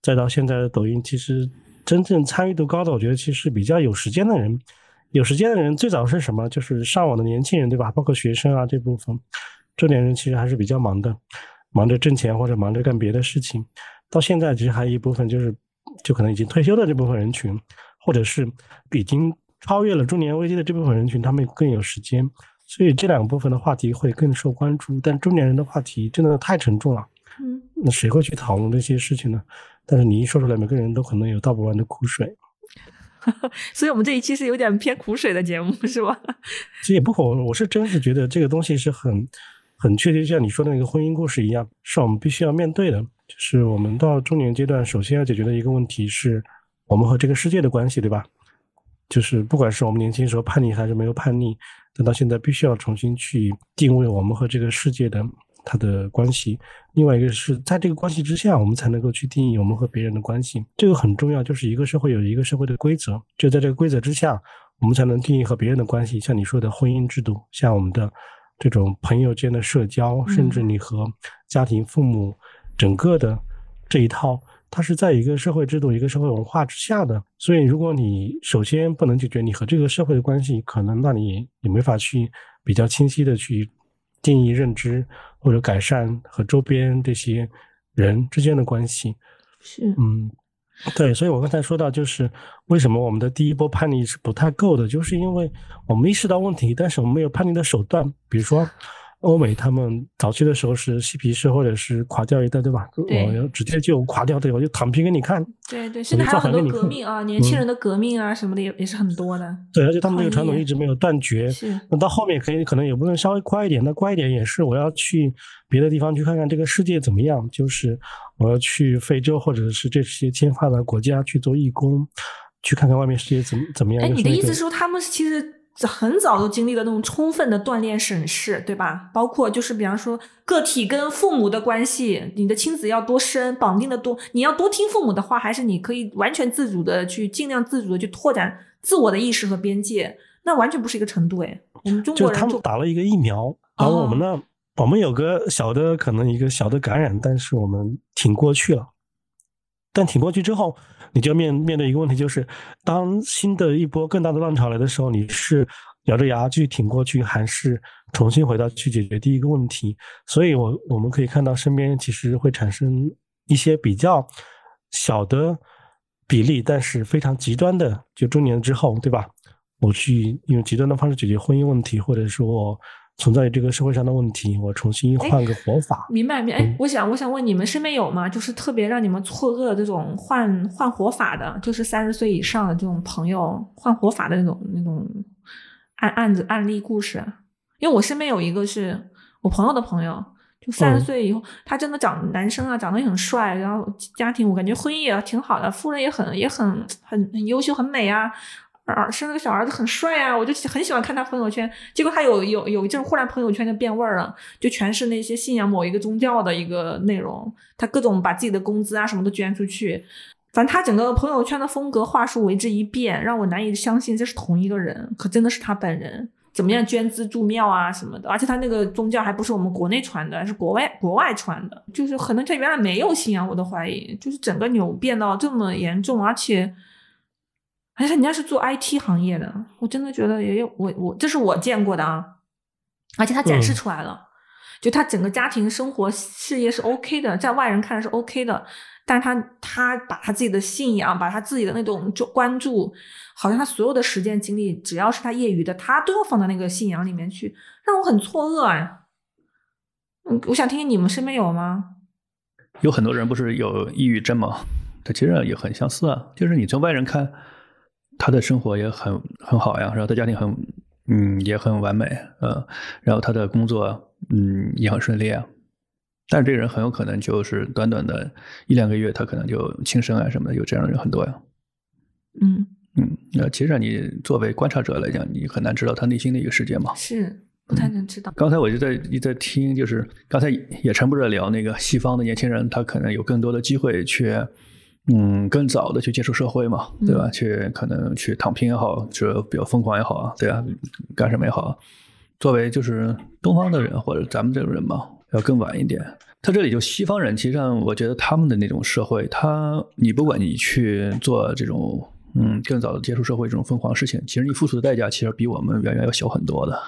[0.00, 1.46] 再到现在的抖音，其实
[1.84, 4.58] 真正参与度高的，我觉得其实比较有时间的人，
[5.10, 6.48] 有时间的人最早是什么？
[6.48, 7.92] 就是上网的年轻人，对吧？
[7.92, 9.20] 包括学生啊这部分，
[9.76, 11.14] 这年人其实还是比较忙的。
[11.72, 13.64] 忙着挣钱或者忙着干别的事情，
[14.10, 15.54] 到现在其实还有一部分就是，
[16.02, 17.56] 就可能已经退休的这部分人群，
[18.00, 18.50] 或者是
[18.92, 22.28] 已经超越了中年危机的这部分人群，他们更有时间，
[22.66, 24.98] 所以这两部分的话题会更受关注。
[25.00, 27.06] 但中年人的话题真的太沉重了，
[27.40, 29.40] 嗯，那谁会去讨论这些事情呢？
[29.86, 32.36] 但是你一说出来，每个人都可能有道不完的苦水。
[33.74, 36.18] 所以我们这一期是有点偏苦水的节目，是吧？
[36.80, 39.28] 其实也不苦，我是真是觉得这个东西是很。
[39.82, 43.00] 很确切，像你说的那个婚姻故事一样，是我们必须要面对的。
[43.02, 46.42] 就是我们到中年阶段，首先要解决的一个问题是，
[46.86, 48.22] 我们和这个世界的关系，对吧？
[49.08, 51.56] 就是不管是我们年轻时候叛逆还是没有叛逆，
[51.94, 55.24] 等到现在，必须要重新去定位我们和这个世界的
[55.64, 56.58] 它的关系。
[56.92, 60.62] 另外一个是在这个关系之下，我们才能够去定义我们和别人的关系。
[60.76, 64.38] 这个很重要，就是一个社会有一个社会的规则，就在这个规则之下，
[64.80, 66.20] 我们才能定义和别人的关系。
[66.20, 68.12] 像你说的婚姻制度，像我们的。
[68.60, 71.10] 这种朋友间的社交，甚至你和
[71.48, 72.32] 家庭、父母
[72.76, 73.36] 整个的
[73.88, 74.38] 这一套，
[74.70, 77.20] 它是在一个社会制度、一个社会文化之下的。
[77.38, 82.30] 所以，如果你首先不能解决你和这个社会的关系，可能那你也没法去
[82.62, 83.68] 比较清晰的去
[84.20, 85.04] 定义、认知
[85.38, 87.48] 或者改善和周边这些
[87.94, 89.16] 人之间的关系。
[89.60, 90.30] 是，嗯。
[90.94, 92.30] 对，所以我刚才说到，就是
[92.66, 95.50] 为什么我们的第一波叛逆是不太够的，就是因为
[95.86, 98.68] 我们意识到问题，但是我们没有叛逆的手段，比如说。
[99.20, 102.88] 欧美他们早期的时候是嬉皮士或者是垮掉一代，对吧？
[102.96, 105.44] 我要直接就垮掉，对，我就躺平给你看。
[105.68, 109.54] 对对，现在还有很多革命啊， 年轻人的革命啊什么的也也是很多的。
[109.74, 111.50] 对，而且他们这个传统一直没有断绝。
[111.50, 111.78] 是。
[111.90, 115.30] 那到后面可以可能也不能稍微乖一点，那乖一点也是我要去
[115.68, 117.98] 别的地方去看看这个世界怎么样，就是
[118.40, 122.04] 我要去非洲或者是这些欠发达国家去做义工，
[122.64, 124.02] 去看看外面世界怎么怎么样。
[124.02, 125.54] 哎，你的意思是说他们其实？
[125.82, 129.08] 很早都经历了那种充分的锻炼审视，对吧？
[129.14, 140.18] 包括就是比方说个体跟父母的关系，你的亲子要多深，绑定的多，你要多听父母的话，还是你可以完全自主的去尽量自主的去拓展自我的意识和边界？
[140.42, 141.58] 那完全不是一个程度哎。
[141.84, 144.42] 我们中国人就他们打了一个疫苗，而我们呢，
[144.80, 148.86] 我们有个小的可能一个小的感染，但是我们挺过去了。
[149.92, 150.76] 但挺过去之后。
[151.12, 152.46] 你就面面对一个问题，就是
[152.84, 155.66] 当新的一波更大的浪潮来的时候，你是
[156.04, 159.96] 咬着牙去挺过去，还是重新回到去解决第一个问题？
[160.28, 163.10] 所以，我我们可以看到身边其实会产生
[163.48, 164.24] 一些比较
[164.92, 165.58] 小的
[166.28, 169.26] 比例，但是非常极端的，就中年之后，对吧？
[169.80, 172.78] 我去用极端的方式解决婚姻问题，或者说。
[173.16, 176.06] 存在于这个社会上的问题，我重新换个活法。
[176.08, 178.26] 明白明白哎，我想我想问你们身边有吗？
[178.26, 185.06] 就是特别让你们错愕这种换换活法的，就是三十岁以上的这种朋友换活法的那种那种
[185.96, 187.22] 案案子案例故事。
[187.78, 188.98] 因为我身边有一个是
[189.42, 190.24] 我朋友的朋友，
[190.58, 198.32] 就三十嗯岁以后，他真的长男生啊，长得也很帅，然后家庭我感觉婚姻也挺好的，夫人也很也很很很优秀，很美啊。
[198.92, 201.70] 儿生了个小儿子很帅啊，我就很喜欢看他朋友圈。
[201.94, 210.04] 结果他有有有一阵忽然朋友圈就变味儿了，就全是那些信仰某一个宗教的一个内容，他各种把自己的工资啊什么都捐出去。
[210.52, 216.28] 反正他整个朋友圈的风格话术为之一变，让我难以相信这是同一个人，可真的是他本人。
[216.52, 226.74] 怎么样捐资助庙啊什么的，而且他那个宗教还不是我们国内传的，是国外国外传的，就是可能他原来没有信仰，我都怀疑，就是整个扭变到这么严重，而且，
[228.00, 232.24] 而且人家是做 IT 行业的，我真的觉得也有我我这是我见过的啊，
[233.18, 234.18] 而且他展示嗯出来了，
[234.80, 238.64] 就他整个家庭生活事业是 OK 的，在外人看来是 OK 的，
[239.04, 242.90] 但是他他把他自己的信仰，把他自己的那种就关注，
[243.34, 247.54] 好像他所有的时间精力，只要是他业余的，他都要放到那个信仰里面去，
[247.86, 249.00] 让我很错愕啊。
[250.30, 251.96] 嗯，我想听听你们身边有吗？
[252.80, 254.64] 有很多人不是有抑郁症吗？
[255.04, 257.32] 他其实也很相似啊，就是你从外人看，
[258.20, 260.54] 他的生活也很很好呀，然后他家庭很
[261.08, 262.04] 嗯也很完美，
[262.42, 262.64] 嗯，
[263.00, 265.44] 然后他的工作嗯也很顺利啊，
[266.28, 268.30] 但是这个人很有可能就是短短的
[268.66, 271.40] 一两个月，他可能就轻生啊什么的，有这样的人很多呀。
[272.42, 272.66] 嗯，
[272.96, 276.94] 嗯，那其实你作为观察者来讲，你很难知道他内心的一个世界嘛。
[276.94, 278.32] 是不太能知道。
[278.36, 280.50] 刚才我就在一直在听，就是刚才
[280.82, 284.36] 也陈不是聊那个西方的年轻人，他可能有更多的机会去，
[285.12, 287.28] 嗯，更早的去接触社会嘛，对吧？
[287.30, 290.62] 去可能去躺平也好，就比较疯狂也好啊，对啊，
[291.16, 291.76] 干什么也好啊。
[292.38, 296.00] 作为就是东方的人或者咱们这种人嘛，要更晚一点。
[296.42, 302.02] 他这里就西方人，其实上我觉得他们的那种社会，他你不管你去做这种
[302.34, 306.78] 嗯更早的接触社会这种疯狂事情，其实你付出的代价其实比我们远远要小很多的。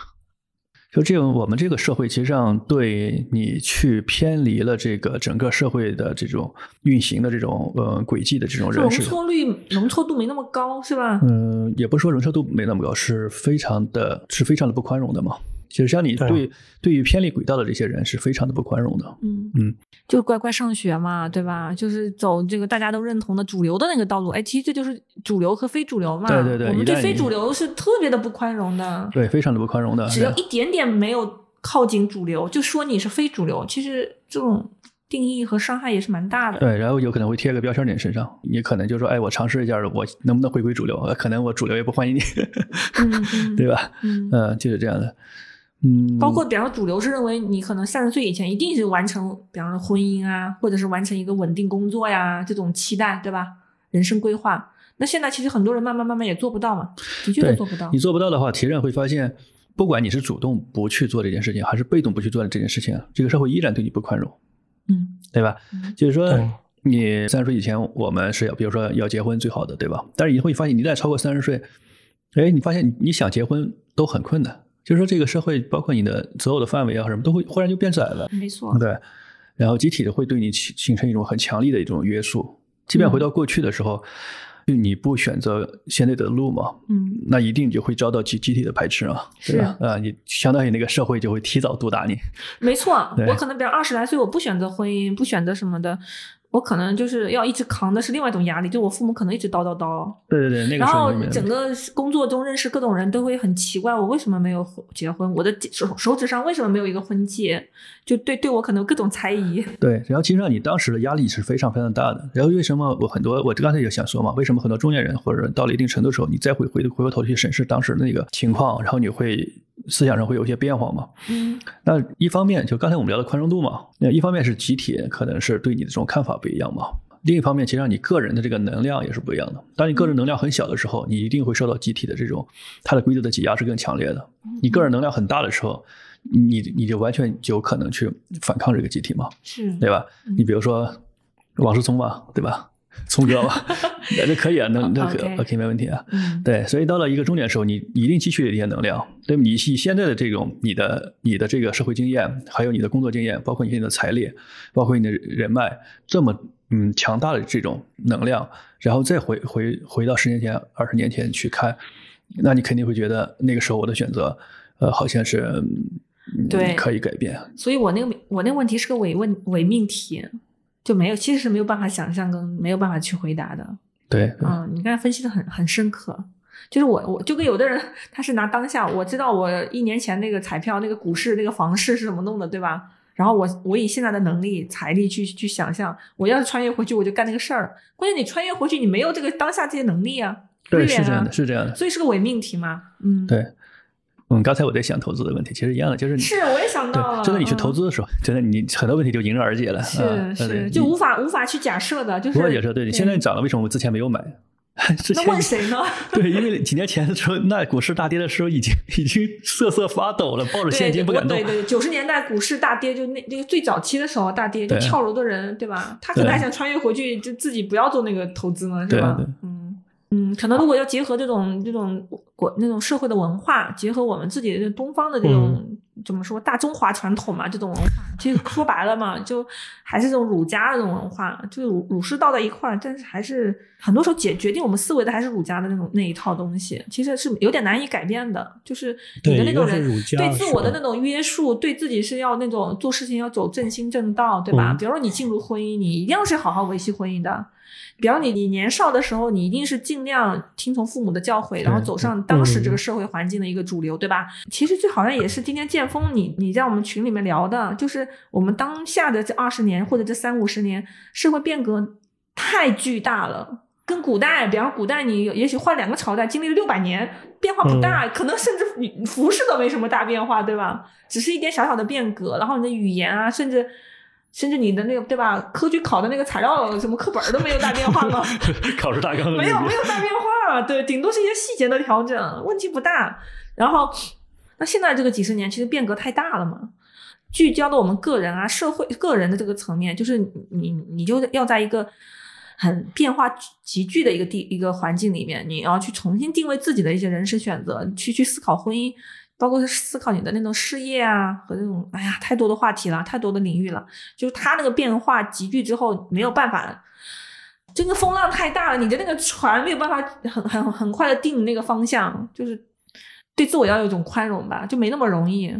[0.92, 11.18] 就这种，我们这个社会其实上对你去偏离了这个整个社会的这种运行的这种呃轨迹的这种人容，错率、容错度没那么高，是吧？
[11.22, 15.36] 嗯，也不是说容错度没那么高，是非常的，是非常的不宽容的嘛。
[15.72, 16.50] 其实像你对啊对
[16.82, 19.16] 对于偏离轨道的这些人是非常的不宽容的。
[19.22, 19.74] 嗯嗯，
[20.06, 21.72] 就乖乖上学嘛，对吧？
[21.74, 24.28] 就是走这个大家都认同的主流的那个道路。
[24.28, 26.28] 哎，其实这就是主流和非主流嘛。
[26.28, 29.08] 对对对我们对非主流是特别的不宽容的。
[29.12, 30.06] 对，非常的不宽容的。
[30.08, 33.64] 只要一点点没有靠近主流，就说你是非主流。
[33.66, 34.70] 其实这种
[35.08, 36.58] 定义和伤害也是蛮大的。
[36.58, 40.96] 对，然后有可能会贴个标签儿在你身上，你可能就说，哎，我尝试一下，我能不能回归主流？
[41.02, 42.20] 呃可能我主流也不欢迎你，
[42.98, 43.90] 嗯嗯， 对吧？
[44.02, 44.28] 嗯。
[44.32, 45.14] 嗯，就是这样的。
[45.84, 53.48] 嗯，包括比方说主流是认为你可能三十岁以前一定是完成，比方说婚姻啊，或者是完成一个稳定工作呀这种期待，对吧？
[53.90, 54.70] 人生规划。
[54.98, 57.98] 那现在其实很多人慢慢慢慢也做不到嘛，的确做不到你。
[57.98, 59.34] 做不到的话，其实会发现，
[59.74, 64.32] 不管你是主动不去做这件事情，还是被动不去做这件事情，这个社会依然对你不宽容，
[64.88, 65.56] 嗯对吧？
[65.72, 66.50] 嗯就是说对，
[66.84, 70.04] 你三十岁以前，我们是要，比如说要结婚最好的，对吧？
[70.14, 71.60] 但是你会发现，你一旦超过三十岁，
[72.36, 74.61] 哎，你发现你想结婚都很困难。
[74.84, 78.28] 就是说，这个社会包括你的择偶的范围啊，什么都会忽然就变窄了。
[78.32, 78.76] 没错。
[78.78, 78.96] 对，
[79.56, 82.58] 然后集体的会对你形形成一种很强力的一种约束。
[82.86, 84.02] 即便回到过去的时候，
[84.66, 89.76] 就你不选择现在的路嘛，嗯那一定就会遭到集集体的排斥啊，对吧？
[89.80, 92.16] 啊，你相当于那个社会就会提早毒打你。
[92.60, 92.94] 没错，
[93.26, 95.98] 我可能比如二十来岁，我不选择婚姻，不选择什么的，
[96.52, 105.32] 我可能就是要一直扛的是另外一种压力，就我父母可能一直叨叨叨，对对对，那个然后整个工作中认识各种人都会很奇怪，我为什么没有结婚？
[105.34, 107.68] 我的手手指上为什么没有一个婚戒？
[108.04, 109.64] 就对对我可能各种猜疑。
[109.80, 112.28] 对，然后其实上你当时的压力是非常非常大的。
[112.34, 119.48] 然后为什么我很多我刚才也想说嘛，为什么很多中年人或者到了一定程度的时候，你再回回回过头去审视当时那个情况，然后你会
[119.88, 121.08] 思想上会有一些变化嘛？
[121.30, 126.88] 嗯那一方面就刚才我们聊的宽容度嘛，那一方面是集体可能是对你的这种看法不一样嘛。
[127.22, 129.64] 另一方面，其实上你个人的这个能量也是不一样的。
[129.76, 132.44] 当你个人能量很小的时候，你一定会受到集体的这种
[132.82, 134.28] 它的规则的挤压是更强烈的。
[134.60, 135.84] 你个人能量很大的时候，
[136.24, 139.28] 你你就完全就有可能去反抗这个集体嘛。
[139.44, 140.04] 是对吧？
[140.36, 140.92] 你比如说
[141.58, 142.71] 王思聪嘛，对吧？
[143.08, 143.66] 聪哥吧，
[144.16, 146.04] 那这可以啊，那那可 OK OK 没问题啊。
[146.10, 149.42] 嗯对，所以到了一个终点的时候，你一定积蓄了一些能量，对吧？
[149.42, 154.30] 你以现在的这种你的你的这个社会经验，还有你的工作经验，包括你现在的财力，
[154.72, 156.38] 包括你的人脉，这么
[156.70, 158.48] 嗯强大的这种能量，
[158.80, 161.76] 然后再回回回到十年前、二十年前去看，
[162.38, 164.36] 那你肯定会觉得那个时候我的选择，
[164.78, 165.40] 呃，好像是
[166.36, 167.38] 嗯对可以改变。
[167.56, 170.24] 所以我那个我那个问题是个伪问伪命题，
[170.84, 173.66] 就没有其实是没有办法想象跟没有办法去回答的。
[174.08, 176.24] 对，嗯，你刚才分析的很很深刻。
[176.70, 177.78] 就是我，我就跟有的人，
[178.10, 182.84] 他是拿当下，我知道我一年前那个彩票、那个股市、那个房市是怎么弄的，对吧？
[183.14, 187.76] 然后我我以现在的能力财力去去想象，我要是穿越回去，我就干那个事儿。
[187.94, 190.34] 关键你穿越回去，你没有这个当下这些能力啊，
[190.70, 191.74] 对，是这样的，是这样的。
[191.74, 192.82] 所以是个伪命题嘛。
[193.04, 193.46] 嗯，，对，
[194.32, 199.82] 嗯，刚才我在想投资的问题，其实一样的，就是你是我也想到了，对，真的你去嗯投资的时候，真的你很多问题就迎刃而解了。
[199.82, 202.72] 是啊是，就无法无法去假设的，就是无法假设。
[202.72, 204.24] 对你现在涨了，为什么我之前没有买？
[205.04, 205.82] 之前那问谁呢？
[206.12, 211.36] 对，因为几年前的时候，那股市大跌的时候，已经已经瑟瑟发抖了，抱着现金不敢动。
[211.36, 215.98] 对对，九十年代股市大跌，就那那个最早期的时候大跌，就跳楼的人，对吧？
[216.00, 219.32] 他可能还想穿越回去，就自己不要做那个投资呢，是吧对对？
[219.42, 219.61] 嗯
[220.14, 222.06] 嗯，可能如果要结合这种这种
[222.36, 225.64] 国那种社会的文化，结合我们自己的东方的这种、
[226.04, 227.88] 怎么说大中华传统嘛，这种文化，
[228.18, 229.44] 其实说白了嘛，就
[229.82, 238.94] 还是这种儒家的这种文化，就是儒儒释道在一块儿，但是还是很多时候决决定我们思维的还是儒家的那种那一套东西，其实是有点难以改变的，就是
[239.24, 239.82] 你的那种人
[240.18, 244.72] 对自我的那种约束，对自己是要那种做事情要走正心正道，对吧？
[244.72, 247.46] 嗯比如说你进入婚姻，你一定要是好好维系婚姻的。
[247.98, 254.26] 比方你你年少的时候，你一定是尽量听从父母的教诲，然后走上当时这个社会环境的一个主流，对吧？
[254.50, 261.96] 其实这好像也是今天剑锋你你在我们群里面聊的，就是我们当下的这二十年或者这三五十年社会变革
[262.34, 263.62] 太巨大了。
[263.84, 270.86] 跟古代，比方古代你也许换两个朝代，经历了六百年，变化不大，可能甚至你服饰都没什么大变化，对吧？
[271.08, 273.68] 只是一点小小的变革，然后你的语言啊，甚至
[274.32, 275.38] 甚至你的那个对吧？
[275.52, 278.24] 科举考的那个材料什么课本儿都没有大变化吗？
[278.80, 283.18] 考试大纲没有没有大变化，对，顶多是一些细节的调整，问题不大。
[283.54, 283.90] 然后，
[284.58, 286.70] 那现在这个几十年其实变革太大了嘛，
[287.30, 290.16] 聚焦到我们个人啊、社会、个人的这个层面，就是
[290.50, 291.86] 你你就要在一个
[292.56, 293.28] 很变化
[293.62, 298.90] 急剧的一个地一个环境里面，你要去重新定位自己的一些人生选择，去去思考婚姻。
[299.42, 303.84] 包括是思考你的那种事业啊和那种，哎呀，太多的话题了，太多的领域了。
[304.16, 306.84] 就是它那个变化急剧之后，没有办法
[307.74, 312.66] 这个风浪太大了，你的那个船没有办法很很很快的定那个方向，就是
[313.34, 315.52] 对自我要有一种宽容吧，就没那么容易。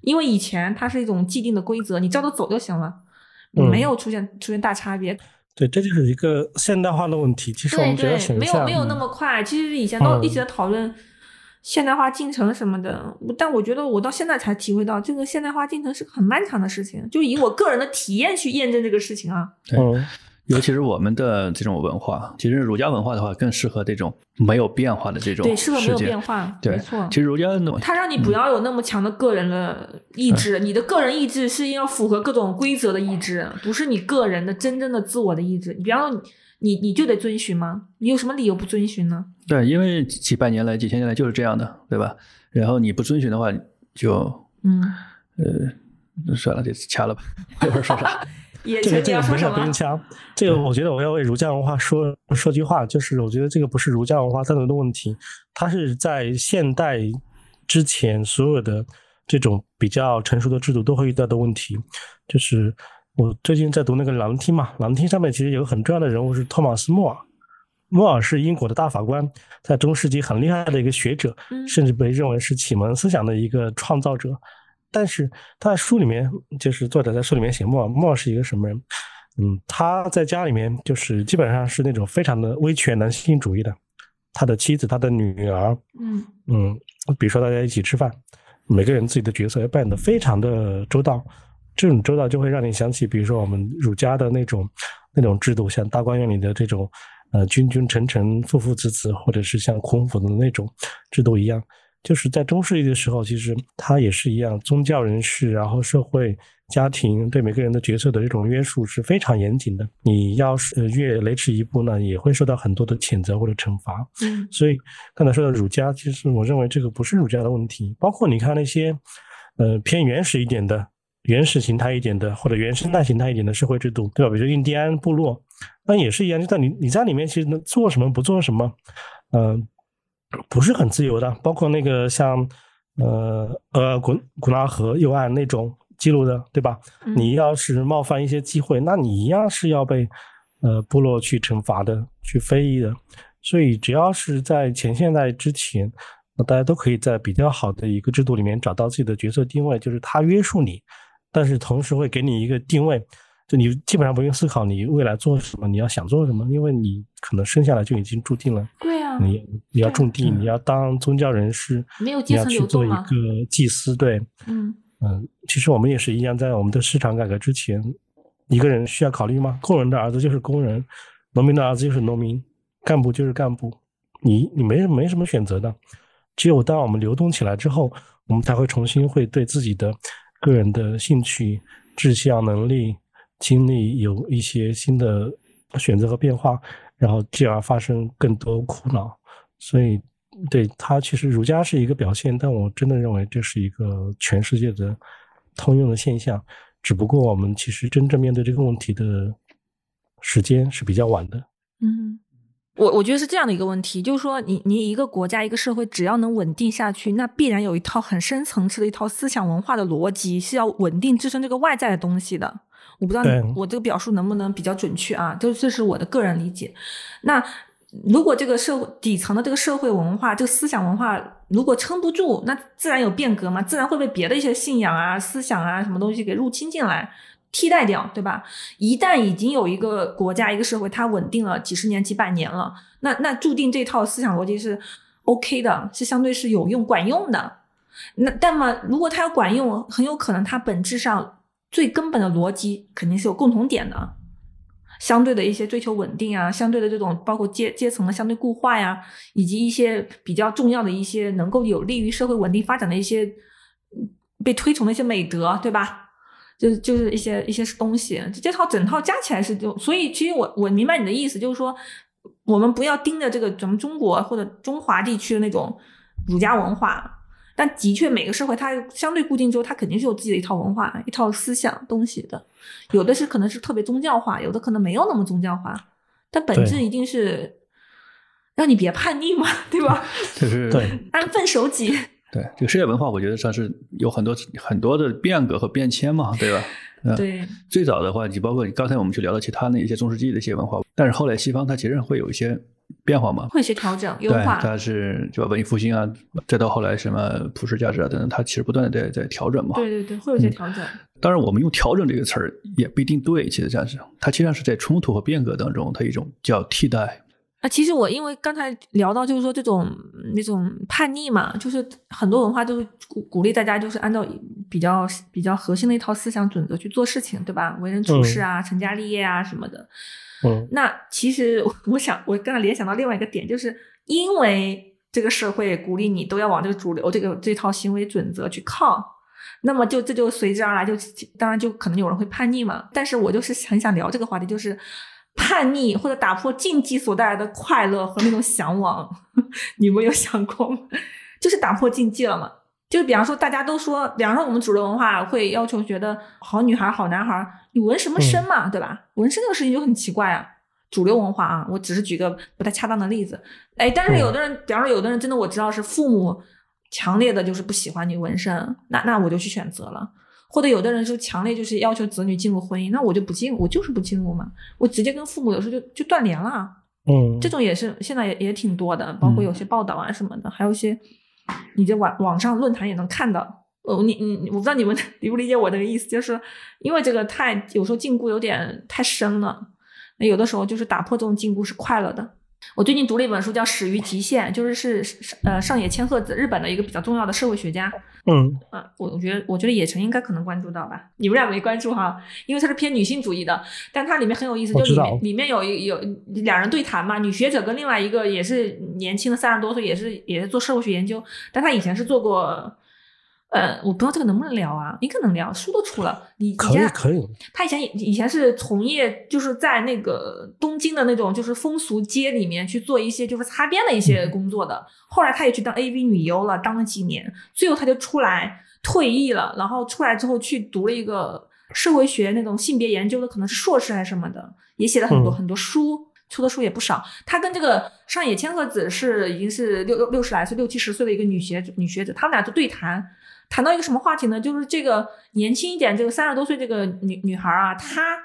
[0.00, 2.90] 因为以前它是一种既定的规则，你照着走就行了，
[3.58, 5.14] 嗯没有出现出现大差别。
[5.54, 7.52] 对，这就是一个现代化的问题。
[7.52, 9.42] 其实我对们对，没有没有那嗯么快。
[9.42, 10.94] 其实以前都嗯一直在讨论
[11.66, 17.04] 现代化进程什么的，但我觉得我到现在才体会到，这个现代化进程是个很漫长的事情。
[17.10, 19.48] 就以我个人的体验去验证这个事情啊。
[19.68, 19.76] 对，
[20.46, 27.04] 尤其是我们的这种文化，其实儒家文化的话，更适合这种没有变化的这种对，适合没有变化，对没错。
[27.10, 35.74] 其实儒家的它让你不要有那么强的个人的意志，你的个人意志是要符合各种规则的意志，不是你个人的真正的自我的意志。
[35.74, 36.22] 你比方说
[36.58, 37.88] 你，你你就得遵循吗？
[37.98, 39.26] 你有什么理由不遵循呢？
[39.46, 42.16] 对，因为几百年来、几千年来就是这样的，对吧？
[42.50, 43.52] 然后你不遵循的话，
[43.94, 44.82] 就嗯，
[45.36, 47.22] 呃，算了，这次掐了吧，
[47.62, 48.26] 一会儿说啥？
[48.64, 49.72] 也这个这个没事不用么？
[49.72, 50.00] 掐，
[50.34, 55.16] 这个我觉得我要为儒家文化说说句话，就是我觉得这个不是儒家文化单独的问题，
[55.54, 56.98] 它是在现代
[57.68, 58.84] 之前所有的
[59.24, 61.78] 这种比较成熟的制度都会遇到的问题。
[62.26, 62.74] 就是
[63.16, 67.16] 我最近在读那个《狼厅》嘛，《狼厅》上面其实有个很重要的人物是托马斯·莫尔。
[67.88, 69.26] 莫尔是英国的大法官，
[69.62, 74.38] 在中世纪很厉害的一个学者，嗯甚至被认为是启蒙思想的一个创造者。
[74.90, 78.76] 但是他在书里面，就是作者在书里面写莫尔，莫尔是一个什么人？
[79.38, 83.74] 嗯，他在家里面就是基本上是那种非常的威权男性主义的。
[84.34, 86.78] 他的妻子、他的女儿，嗯嗯，
[87.18, 88.10] 比如说大家一起吃饭，
[88.66, 91.24] 每个人自己的角色要扮演的非常的周到。
[91.76, 94.68] 这种周到就会让你想起，比如说我们儒家的那种
[95.14, 96.90] 那种制度，像大观园里的这种
[97.32, 100.68] 呃君君臣臣、父父子子，或者是像孔府的那种
[101.10, 101.62] 制度一样。
[102.02, 109.88] 就是在中世纪的时候，其实它也是一样，宗教人士，然后社会、家庭对每个人的角色的这种约束是非常严谨的。
[110.02, 114.06] 你要是呃越雷池一步呢，也会受到很多的谴责或者惩罚。
[114.22, 114.78] 嗯所以
[115.16, 117.96] 刚才说的儒家，其实我认为这个不是儒家的问题。
[117.98, 118.96] 包括你看那些
[119.56, 120.86] 呃偏原始一点的、
[121.26, 124.32] 原始形态一点的，或者原生态形态一点的社会制度，对吧？
[124.32, 125.40] 比如印第安部落，
[125.84, 128.72] 那也是一样，就在你你在里面其实能做什么不做什么，
[129.32, 129.66] 嗯、
[130.48, 131.30] 不是很自由的。
[131.42, 132.48] 包括那个像
[132.98, 136.78] 呃呃古古纳河右岸那种记录的，对吧？
[137.04, 140.08] 嗯你要是冒犯一些机会，那你一样是要被
[140.62, 142.94] 呃部落去惩罚的，去非议的。
[143.42, 145.90] 所以只要是在前现代之前，
[146.36, 150.82] 那大家都可以在比较好的一个制度里面找到自己的角色定位，就是它约束你，
[151.36, 152.98] 但是同时会给你一个定位，
[153.46, 164.74] 就你基本上不用思考你未来做什么，你要想做什么，因为你可能生下来就已经注定了，对啊，你你要种地，你要当宗教人士，没有你阶层流要去做一个祭司，对，嗯。
[164.98, 167.84] 呃，嗯，其实我们也是一样，在我们的市场改革之前，
[168.48, 169.58] 一个人需要考虑吗？
[169.60, 170.82] 工人的儿子就是工人，
[171.34, 172.42] 农民的儿子就是农民，
[172.82, 173.70] 干部就是干部，
[174.22, 175.74] 你你没没什么选择的。
[176.34, 177.92] 只有当我们流动起来之后，
[178.26, 179.92] 我们才会重新会对自己的
[180.40, 181.60] 个人的兴趣、
[181.96, 182.96] 志向、能力、
[183.38, 185.30] 经历有一些新的
[185.78, 186.60] 选择和变化，
[186.96, 189.18] 然后进而发生更多苦恼。
[189.58, 190.00] 所以。
[190.50, 194.94] 对它，其实儒家是一个表现，但我真的认为这是一个全世界的
[195.56, 196.38] 通用的现象。
[196.82, 199.34] 只不过我们其实真正面对这个问题的
[200.20, 201.38] 时间是比较晚的。
[201.80, 202.20] 嗯，
[202.76, 212.60] 我我觉得是这样的一个问题，就是说，你你一个国家一个社会只要能稳定下去，那必然有一套很深层次的一套思想文化的逻辑是要稳定支撑这个外在的东西的。
[212.98, 213.24] 我不知道
[213.54, 215.34] 我这个表述能不能比较准确啊？
[215.34, 216.72] 就这是我的个人理解。
[217.22, 217.42] 那。
[218.04, 221.18] 如果这个社会底层的这个社会文化、这个思想文化
[221.48, 227.08] 如果撑不住，那自然有变革嘛，自然会被别的一些信仰啊、思想啊什么东西给入侵进来，
[227.52, 228.42] 替代掉，对吧？
[228.78, 234.78] 一旦已经有一个国家、一个社会它稳定了几十年、几百年了，那那注定这套思想逻辑是
[235.24, 237.58] OK 的，是相对是有用、管用的。
[238.16, 241.38] 那但么，如果它要管用，很有可能它本质上
[241.70, 244.14] 最根本的逻辑肯定是有共同点的。
[244.98, 248.98] 相对的一些追求稳定啊，相对的这种包括阶阶层的相对固化呀，
[249.34, 253.30] 以及一些比较重要的一些能够有利于社会稳定发展的一些
[254.42, 256.05] 被推崇的一些美德，对吧？
[256.58, 261.74] 就是就是一些一些东西，这套整套加起来是就，所以其实我我明白你的意思，就是说
[262.44, 265.78] 我们不要盯着这个咱们中国或者中华地区的那种
[266.26, 267.12] 儒家文化。
[267.58, 272.44] 但的确，每个社会它相对固定之后，它肯定是有自己的一套文化、一套思想东西的。
[272.92, 275.74] 有的是可能是特别宗教化，有的可能没有那么宗教化。
[276.30, 277.56] 但本质一定是
[278.56, 280.04] 让你别叛逆嘛，对吧？
[280.36, 280.70] 就是
[281.12, 281.98] 安分守己。
[282.36, 286.62] 对这个世界文化，我觉得算是有很多很多的变革和变迁嘛，对吧？
[287.16, 287.42] 对。
[287.68, 292.58] 最早的话，你包括刚才我们去聊到其他的一些中世纪的一些文化，但是后来西方它其实会有一些。
[293.04, 294.60] 变化嘛，会些调整优化。
[294.60, 296.08] 它是就文艺复兴啊，
[296.46, 299.74] 再到后来什么普世价值啊等等，它其实不断的在在调整嘛。
[299.74, 300.84] 对对对，会有些调整。
[301.20, 307.20] 当然，我们用“调整”这个词儿也不一定对，其实这样子，它实际上是在冲突和变革当中，它一种叫替代。
[307.60, 309.90] 啊，其实我因为刚才聊到，就是说这种
[310.34, 314.24] 那种叛逆嘛，就是很多文化都是鼓鼓励大家，就是按照
[314.68, 317.76] 比较比较核心的一套思想准则去做事情，对吧？
[317.80, 319.88] 为人处事啊，成家立业啊什么的。
[320.44, 329.02] 嗯，那其实我想，我刚才联想到另外一个点，就是因为这个社会鼓励你都要往这个主流这个这套行为准则去靠，
[329.62, 330.92] 那么就这就随之而来，就
[331.38, 332.86] 当然就可能有人会叛逆嘛。
[332.92, 334.78] 但是我就是很想聊这个话题，就是
[335.36, 339.08] 叛逆或者打破禁忌所带来的快乐和那种向往，
[339.78, 340.78] 你们有想过吗？
[341.40, 342.50] 就是打破禁忌了嘛。
[342.88, 349.06] 就比方说，大家都说，比方说我们主流文化会要求觉得好女孩、好男孩，你纹什么身嘛，对吧？
[349.14, 350.46] 纹身这个事情就很奇怪啊。
[350.88, 353.38] 主流文化啊，我只是举个不太恰当的例子。
[353.76, 356.40] 哎，但是有的人，比方说有的人真的我知道是父母
[356.92, 360.08] 强烈的就是不喜欢你纹身，那那我就去选择了。
[360.48, 366.70] 或者有的人就强烈就是要求子女进入婚姻，那我就不进，我就是不进入嘛，我直接跟父母有时候就就断联了。
[367.08, 370.98] 嗯，这种也是现在也也挺多的，包括有些报道啊什么的，还有一些。
[371.76, 373.46] 你在网网上论坛也能看到，
[373.82, 376.40] 呃，你你我不知道你们理不理解我这个意思，就是
[376.80, 379.56] 因为这个太有时候禁锢有点太深了，
[380.18, 382.28] 那有的时候就是打破这种禁锢是快乐的。
[382.74, 387.92] 我最近读了一本书，叫《始于极限》，就是是呃上野千鹤子，日本的一个比较重要的社会学家。
[388.26, 402.76] 嗯啊，我我觉得我觉得野城应该可能关注到吧，你们俩没关注哈，因为它是偏女性主义的，但它里面很有意思，就里面里面有一有两人对谈嘛，女学者跟另外一个也是年轻的三十多岁，也是也是做社会学研究，但他以前是做过。
[403.50, 404.98] 呃，我不知道这个能不能聊啊？
[405.00, 406.30] 应该能聊，书都出了。
[406.38, 407.26] 你可以可以。
[407.54, 414.84] 他以前以前是从业，就是在那个东京的那种就是风俗街里面去做一些就是擦边的一些工作的。
[415.08, 419.54] 后来他也去当 AV 女优了，当了几年，最后他就出来退役了。
[419.56, 427.02] 然后出来之后去读了一个社会学那种性别研究的，可能是硕士还是什么的，也写了很多很多书，出的书也不少。
[427.24, 433.02] 他跟这个上野千鹤子是已经是六六六十来岁、六七十岁的一个女学女学者，他们俩就对谈。
[433.48, 434.40] 谈到一个什么话题呢？
[434.40, 438.18] 就是这个年轻一点，这个三十多岁这个女女孩啊，她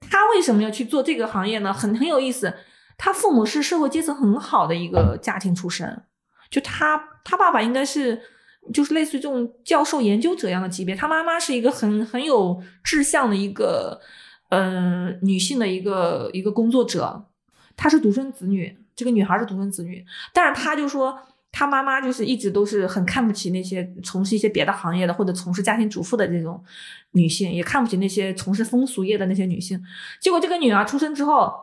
[0.00, 1.72] 她为什么要去做这个行业呢？
[1.72, 2.52] 很很有意思。
[2.98, 6.02] 她父母是社会阶层很好的一个家庭出身，
[6.50, 8.20] 就她她爸爸应该是
[8.72, 14.00] 就是类似于这种教授研究者一样的级别，她妈妈是一个很很有志向的一个
[14.50, 17.24] 嗯女性的一个一个工作者，
[17.76, 21.18] 她是独生子女，这个女孩是独生子女，但是她就说。
[21.56, 26.60] 他妈妈就是一直都是很看不起那些从事一些别的行业的或者从事家庭主妇的这种
[27.12, 29.80] 女性，也看不起那些从事风俗业的那些女性。
[30.20, 31.54] 结果这个女儿出生之后，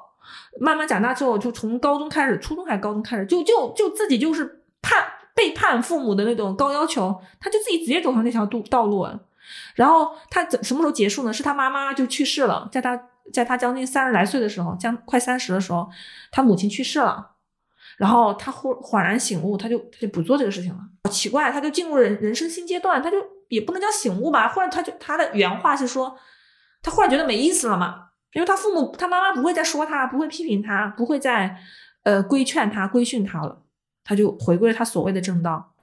[0.62, 5.04] 慢慢长大之后，就从高中开始，初中还是高中开始，就就就自己就是叛
[5.36, 9.06] 背叛父母的那种高要求，她就自己直接走上那条路道路。
[9.76, 11.34] 然后她怎什么时候结束呢？
[11.34, 12.98] 是她妈妈就去世了，在她
[13.34, 15.90] 在她将近三十来岁的时候，将快三十的时候，
[16.32, 17.31] 她母亲去世了。
[18.02, 20.80] 然后他忽恍然醒悟，他就他就不做这个事情了。
[21.04, 23.18] 好奇怪，他就进入人人生新阶段，他就
[23.50, 24.48] 也不能叫醒悟吧。
[24.48, 26.18] 忽然他就他的原话是说，
[26.82, 31.56] 他忽然觉得没意思了嘛，因为他父母他妈妈不会再说他，不会批评他，不会再
[32.02, 33.62] 呃规劝他、规训他了，
[34.04, 35.76] 他就回归了他所谓的正道。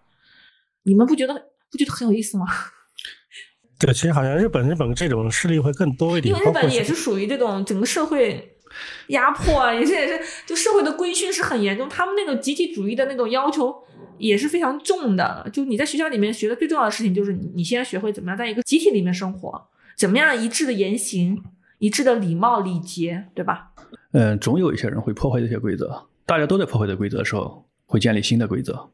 [0.83, 1.33] 你们不觉得
[1.71, 2.47] 不觉得很有意思吗？
[3.79, 8.57] 对，其实好像日本日本这种事例会更多一点，因为日本也是属于这种整个社会。
[9.09, 13.74] 压迫啊，也是也是，就社会的规训是很严重，他们那种集体主义的那种要求
[14.18, 15.49] 也是非常重的。
[15.53, 21.43] 就你在学校里面学的最重要的事情，就是你先学会怎么样在一个集体里面生活，怎么样一致的言行，
[21.79, 23.70] 一致的礼貌礼节，对吧？
[24.12, 28.89] 嗯，总有一些人会破坏这些规则，大家都在破坏这规则的时候，会建立新的规则，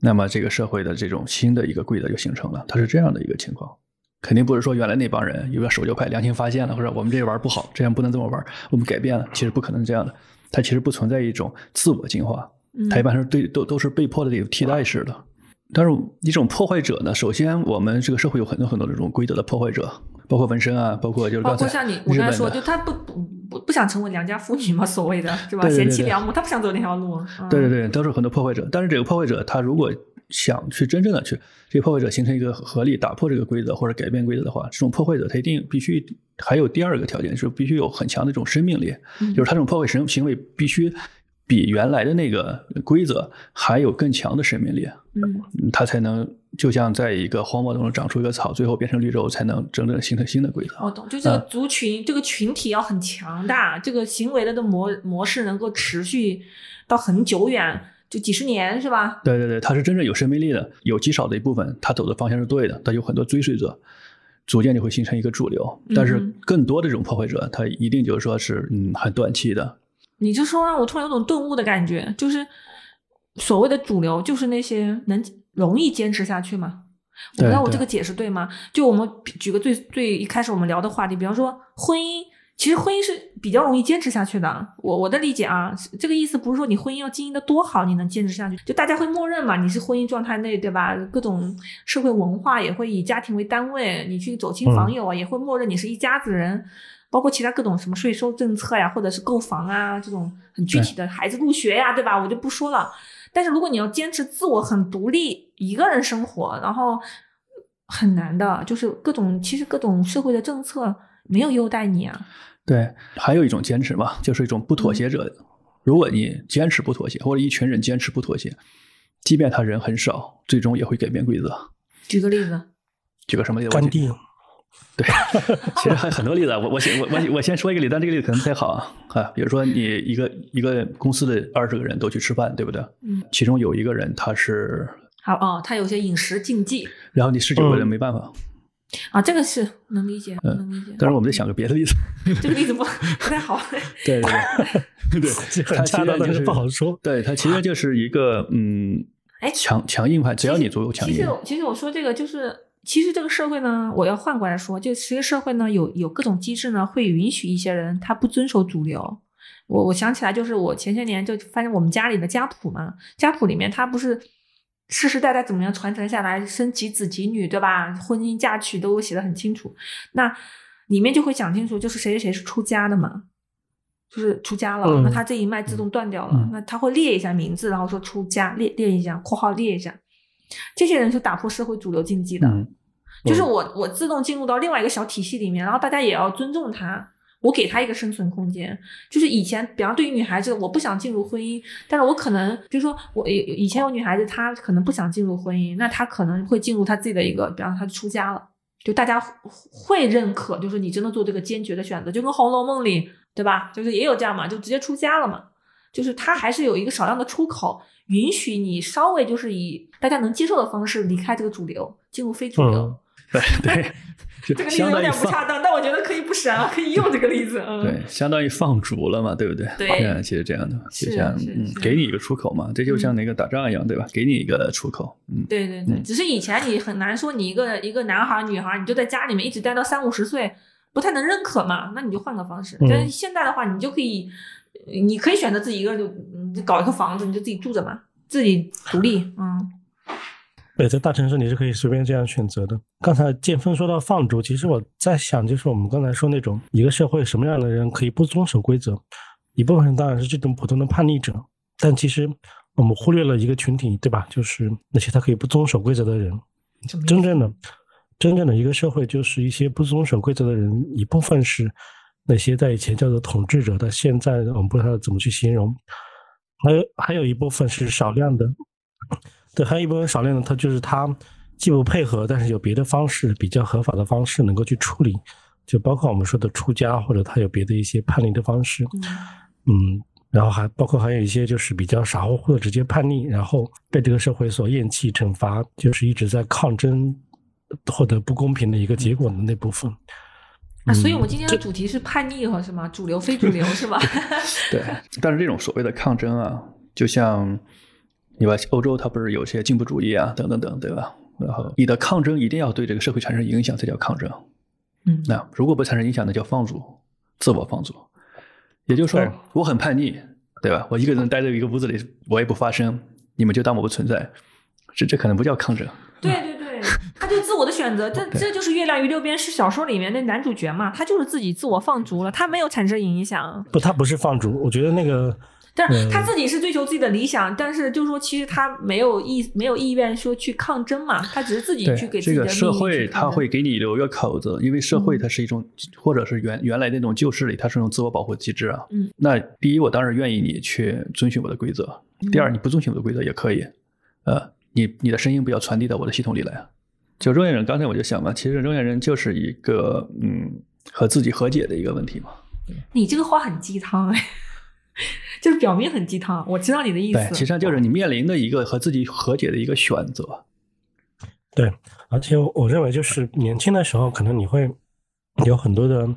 [0.00, 3.76] 那么这个社会的这种新的一个规则就形成了，它是这样的一个情况。
[4.22, 9.24] 肯定不是说原来那帮人有个守旧派良心发现了，或者我们这玩不好，这样不能这么玩，我们改变了。
[9.32, 10.14] 其实不可能这样的，
[10.50, 12.50] 它其实不存在一种自我进化，
[12.90, 15.14] 它一般是对都都是被迫的这种替代式的。
[15.72, 15.92] 但是
[16.22, 19.90] 一种破坏者呢，首先我们这个社会有很多很多这种规则的破坏者，
[20.28, 23.14] 包括纹身啊，包括就是包括像你我刚才说，就他不不
[23.50, 25.68] 不不想成为良家妇女嘛，所谓的是吧？
[25.68, 27.20] 贤妻良母，他不想走那条路。
[27.50, 28.68] 对对对，都是很多破坏者。
[28.70, 29.92] 但是这个破坏者，他如果
[30.30, 36.04] 想去真正的去这个破坏者形成一个合力，打破这个规则或者改变规则的话，这种破坏者他一定必须
[36.38, 38.94] 还有第二个条件，就是必须有很强的这种生命力，
[39.34, 40.92] 就是他这种破坏行行为必须
[41.46, 50.74] 比原来的那个规则还有更强的生命力，嗯，他才能就像在一个荒漠当中长出一个草，最后变成绿洲，才能真正形成新的规则。
[50.84, 56.42] 我懂，就这个族群，这个群体要很强大，这个行为的的模模式能够持续
[56.88, 57.80] 到很久远。
[58.16, 59.20] 就几十年是吧？
[59.22, 63.78] 对对对，他是真正有生命力的，有极少的一部分，他走的方向是对的，他有很多追随者，
[64.46, 65.82] 逐渐就会形成一个主流。
[65.94, 69.76] 但是更多的这种破坏者，他一定就是说是嗯很短期的。
[70.16, 72.46] 你就说让我突然有种顿悟的感觉，就是
[73.34, 76.84] 所谓的主流，就是那些能容易坚持下去吗？
[77.36, 78.48] 我不知道我这个解释对吗？
[78.72, 79.06] 就我们
[79.38, 82.22] 举个最最一开始我们聊的话题，比方说婚姻。
[82.56, 84.66] 其实婚姻是比较容易坚持下去的。
[84.78, 88.56] 我我的理解啊，这个意思不是说你婚姻要经营的多好，你能坚持下去。
[88.64, 90.96] 就大家会默认嘛，你是婚姻状态内，对吧？
[91.12, 91.54] 各种
[91.84, 96.64] 社会文化也会以家庭为单位，你去走亲访友啊，也会默认你是一家子人。
[97.08, 102.18] 包括其他各种什么税收政策呀，或者是购房啊，这种很具体的孩子入学呀，对吧？
[102.18, 102.90] 我就不说了。
[103.32, 106.98] 但是如果你要坚持自我很独立一个人生活，然后
[107.86, 110.94] 很难的，就是各种其实各种社会的政策。
[111.28, 112.26] 没有优待你啊？
[112.64, 115.32] 对，还有一种坚持嘛，就是一种不妥协者。
[115.84, 118.56] 如果你坚持不妥协，或者一群人坚持不妥协，
[119.22, 121.56] 即便他人很少，最终也会改变规则。
[122.08, 122.60] 举个例子，
[123.26, 123.70] 举个什么例子？
[123.70, 124.10] 甘地。
[124.96, 125.06] 对，
[125.76, 126.50] 其实还很多例子。
[126.50, 128.92] 我我先我我我先说一个例子，但这个例子可能不太好啊。
[129.08, 132.82] 啊，比如说你一个一个公司的二十个人都去吃饭，对不对？
[133.02, 133.22] 嗯。
[133.30, 134.88] 其中有一个人他是
[135.22, 136.88] 好哦，他有些饮食禁忌。
[137.12, 138.32] 然后你十九个人没办法。
[139.10, 140.94] 啊，这个是能理解，能理解。
[140.98, 141.94] 但是我们再想个别的例子，
[142.42, 143.60] 这个例子不不太好。
[144.04, 145.30] 对对对，
[145.64, 146.98] 很恰当，但是不好说。
[147.02, 149.04] 对，它其实就是一个 嗯，
[149.40, 151.14] 哎，强强硬派，只要你足够强硬。
[151.14, 159.18] 其实其实我说这个就是，其实这个社会呢，我要换过来说，就其实社会呢有有各种机制呢，会允许一些人他不遵守主流。
[159.66, 164.20] 我我想起来，就是我前些年就发现我们家里的家谱嘛，家谱里面他不是。
[164.88, 167.92] 世世代代怎么样传承下来，生几子几女，对吧？
[167.94, 169.74] 婚姻嫁娶都写的很清楚。
[170.12, 170.32] 那
[170.86, 173.24] 里面就会讲清楚，就是谁谁谁是出家的嘛，
[174.08, 176.48] 就是出家了，那他这一脉自动断掉了。
[176.52, 179.92] 那他会列一下名字，然后说出家，列列一下，括号列一下。
[180.76, 182.48] 这些人是打破社会主流禁忌的，
[183.24, 187.12] 就是我我自动进入到另外一个小体系里面，然后大家也要尊重他。
[187.46, 188.76] 我给他一个生存空间，
[189.08, 198.42] 就是以前，比方对于女孩子，我不想进入婚姻，但是我可能，比如说我以前有女孩子，她可能不想进入婚姻，那她可能会进入她自己的一个，比方她出家了，
[198.82, 199.22] 就大家
[199.70, 203.70] 会认可，就是你真的做这个坚决的选择，就跟《红楼梦》里，对吧？
[203.72, 205.44] 就是也有这样嘛，就直接出家了嘛，
[205.92, 212.96] 就是她还是有一个少量的出口，允许你稍微就是以大家能接受的方式离开这个主流，进入非主流。
[213.32, 213.92] 对 对，
[214.42, 217.62] 这个例子有点不恰当，但我觉得可以不删，可以用这个例子。
[217.66, 219.68] 嗯，对，相当于放逐了嘛，对不对？
[219.76, 224.06] 对，其实这样的，就像嗯，给你一个出口嘛，这就像那个打仗一样，对吧？
[224.12, 225.18] 给你一个出口。
[225.28, 230.54] 嗯，对对对，只是以前你很难说，你一个一个男孩女孩，你就在家里面一直待到三五十岁，
[230.92, 232.76] 不太能认可嘛，那你就换个方式。
[232.88, 234.28] 但是现在的话，你就可以，
[234.86, 239.72] 你可以选择自己一个人就搞一个房子，你就自己住着嘛，自己独立，嗯。
[240.76, 242.78] 对，在大城市你是可以随便这样选择的。
[243.00, 248.94] 刚才建峰说到放逐，其实我在想，就是我们刚才说那种一个社会什么样的人可以不遵守规则，
[249.54, 251.32] 一部分人当然是这种普通的叛逆者，
[251.78, 252.28] 但其实
[252.74, 254.26] 我们忽略了一个群体，对吧？
[254.28, 256.38] 就是那些他可以不遵守规则的人。
[257.06, 257.50] 真正的
[258.18, 261.70] 真正的一个社会，就是一些不遵守规则的人，一部分是
[262.24, 265.74] 那些在以前叫做统治者，但现在我们不知道怎么去形容，
[266.58, 268.46] 还有还有一部分是少量的。
[269.56, 271.08] 对，还有一部分少量的，他就是他
[271.56, 275.14] 既不配合，但是有别的方式，比较合法的方式能够去处理，
[275.66, 278.84] 就包括我们说的出家，或者他有别的一些叛逆的方式，
[279.64, 279.98] 嗯，
[280.30, 287.16] 然后还包括还有一些就是比较傻乎乎的直接叛逆，然后被这个社会所厌弃、惩罚，就是一直在抗争
[287.90, 289.90] 获得不公平的一个结果的那部分。
[290.84, 292.86] 啊，所以我们今天的主题是叛逆和什么？
[292.88, 293.98] 主流非主流是吧？
[294.70, 294.84] 对，
[295.22, 296.62] 但是这种所谓的抗争啊，
[296.94, 297.58] 就像。
[298.38, 301.14] 你吧，欧洲它不是有些进步主义啊，等等等，对吧？
[301.38, 304.30] 然后你的抗争一定要对这个社会产生影响，才叫抗争。
[305.04, 306.82] 嗯，那如果不产生影响，那叫放逐，
[307.38, 307.94] 自我放逐。
[308.86, 310.18] 也就是说，我很叛逆，
[310.62, 310.86] 对吧？
[310.90, 312.98] 我一个人待在一个屋子里，我也不发声，
[313.36, 314.30] 你们就当我不存在，
[314.94, 315.86] 这这可能不叫抗争。
[316.20, 316.80] 对对对，
[317.14, 323.64] 他就自我的选择，这这就是《月亮与六便士》小说里面的男主角嘛，他就是自己自我放逐了，他没有产生影响。
[323.72, 325.36] 不，他不是放逐，我觉得那个。
[325.76, 335.62] 但是他自己是追求自己的理想，但是就是说，其实他没有意没有意愿说去抗争嘛，他只是自己去给自己的这个社会，他会给你留一个口子，因为社会它是一种，
[335.98, 338.80] 或者是原原来那种旧势力，它是一种自我保护机制啊。
[338.88, 339.10] 嗯。
[339.16, 341.84] 那第一，我当然愿意你去遵循我的规则；
[342.32, 343.62] 第二，你不遵循我的规则也可以，
[344.24, 346.66] 呃，你你的声音不要传递到我的系统里来啊。
[347.18, 350.50] 就中年人，刚才我就想嘛，其实中年人就是一个嗯
[350.90, 352.30] 和自己和解的一个问题嘛。
[352.94, 354.24] 你这个话很鸡汤哎。
[355.42, 357.18] 就是表面很鸡汤，我知道你的意思。
[357.18, 360.44] 对，其实就是你面临的一个和自己和解的一个选择。
[361.54, 361.72] 对，
[362.08, 364.70] 而且我认为就是年轻的时候，可能你会
[365.44, 366.08] 有很多的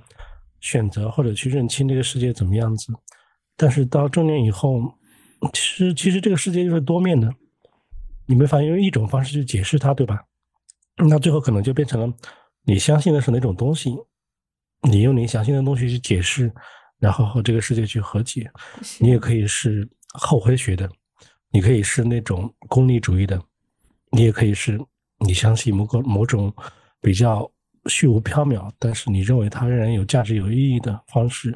[0.59, 2.93] 选择，或者去认清这个世界怎么样子。
[3.55, 4.81] 但是到中年以后，
[5.53, 7.33] 其实其实这个世界就是多面的，
[8.25, 10.23] 你没法用一种方式去解释它，对吧？
[10.95, 12.13] 那最后可能就变成了
[12.63, 13.95] 你相信的是哪种东西，
[14.89, 16.51] 你用你相信的东西去解释。
[16.99, 18.51] 然后和这个世界去和解，
[18.99, 20.89] 你也可以是后悔学的，
[21.49, 23.41] 你可以是那种功利主义的，
[24.11, 24.79] 你也可以是
[25.25, 26.53] 你相信某个某种
[27.01, 27.49] 比较
[27.85, 31.53] 虚无缥缈，但是你认为它仍然有价值、有意义的方式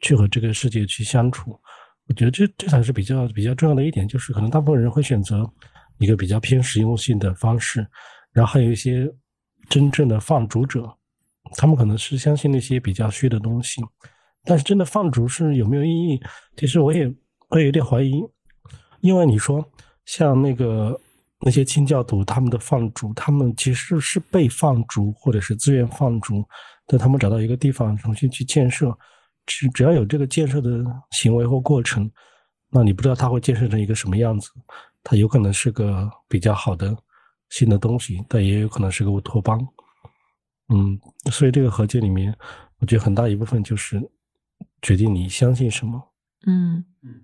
[0.00, 1.60] 去和这个世界去相处。
[2.06, 5.48] 我觉得这这才是比较比较重要的一点，就是可能大部分人会选择
[5.98, 7.86] 一个比较偏实用性的方式，
[8.32, 9.08] 然后还有一些
[9.68, 10.92] 真正的放逐者，
[11.56, 13.80] 他们可能是相信那些比较虚的东西。
[14.44, 16.20] 但是真的放逐是有没有意义？
[16.56, 17.12] 其实我也
[17.50, 18.22] 我也有点怀疑，
[19.00, 19.64] 因为你说
[20.06, 20.98] 像那个
[21.40, 26.42] 那些清教徒他们的放逐，他们其实是被放逐或者是自愿放逐，
[26.86, 28.96] 但他们找到一个地方重新去建设，
[29.44, 32.10] 只只要有这个建设的行为或过程，
[32.70, 34.50] 那你不知道他会建设成一个什么样子，
[35.04, 36.96] 它有可能是个比较好的
[37.50, 39.60] 新的东西，但也有可能是个乌托邦。
[40.72, 40.98] 嗯，
[41.30, 42.34] 所以这个和解里面，
[42.78, 44.00] 我觉得很大一部分就是。
[44.82, 46.02] 决定你相信什么？
[46.46, 47.20] 嗯嗯，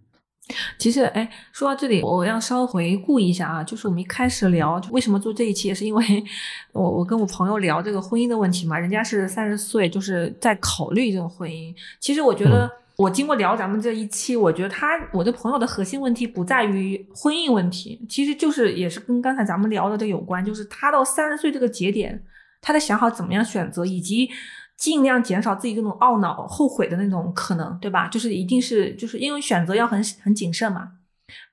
[0.79, 6.25] 其实哎，说到这里，我要稍微回顾一下啊，就是我们一开始聊为什么做这一期，也是因为
[6.73, 11.75] 我我跟我朋友聊这个婚姻的问题嘛，人家是三十岁，就是在考虑这种婚姻。
[11.99, 22.23] 其实我觉得，我经过聊咱们这一期，我觉得他我的朋友的核心问题不在于婚姻问题，其实就是也是跟刚才咱们聊的这有关，就是他到三十岁这个节点，
[22.61, 24.29] 他在想好怎么样选择，以及。
[24.77, 28.09] 尽量减少自己这种懊恼、后悔的那种可能，对吧？
[28.09, 30.93] 就是一定是，就是因为选择要很很谨慎嘛。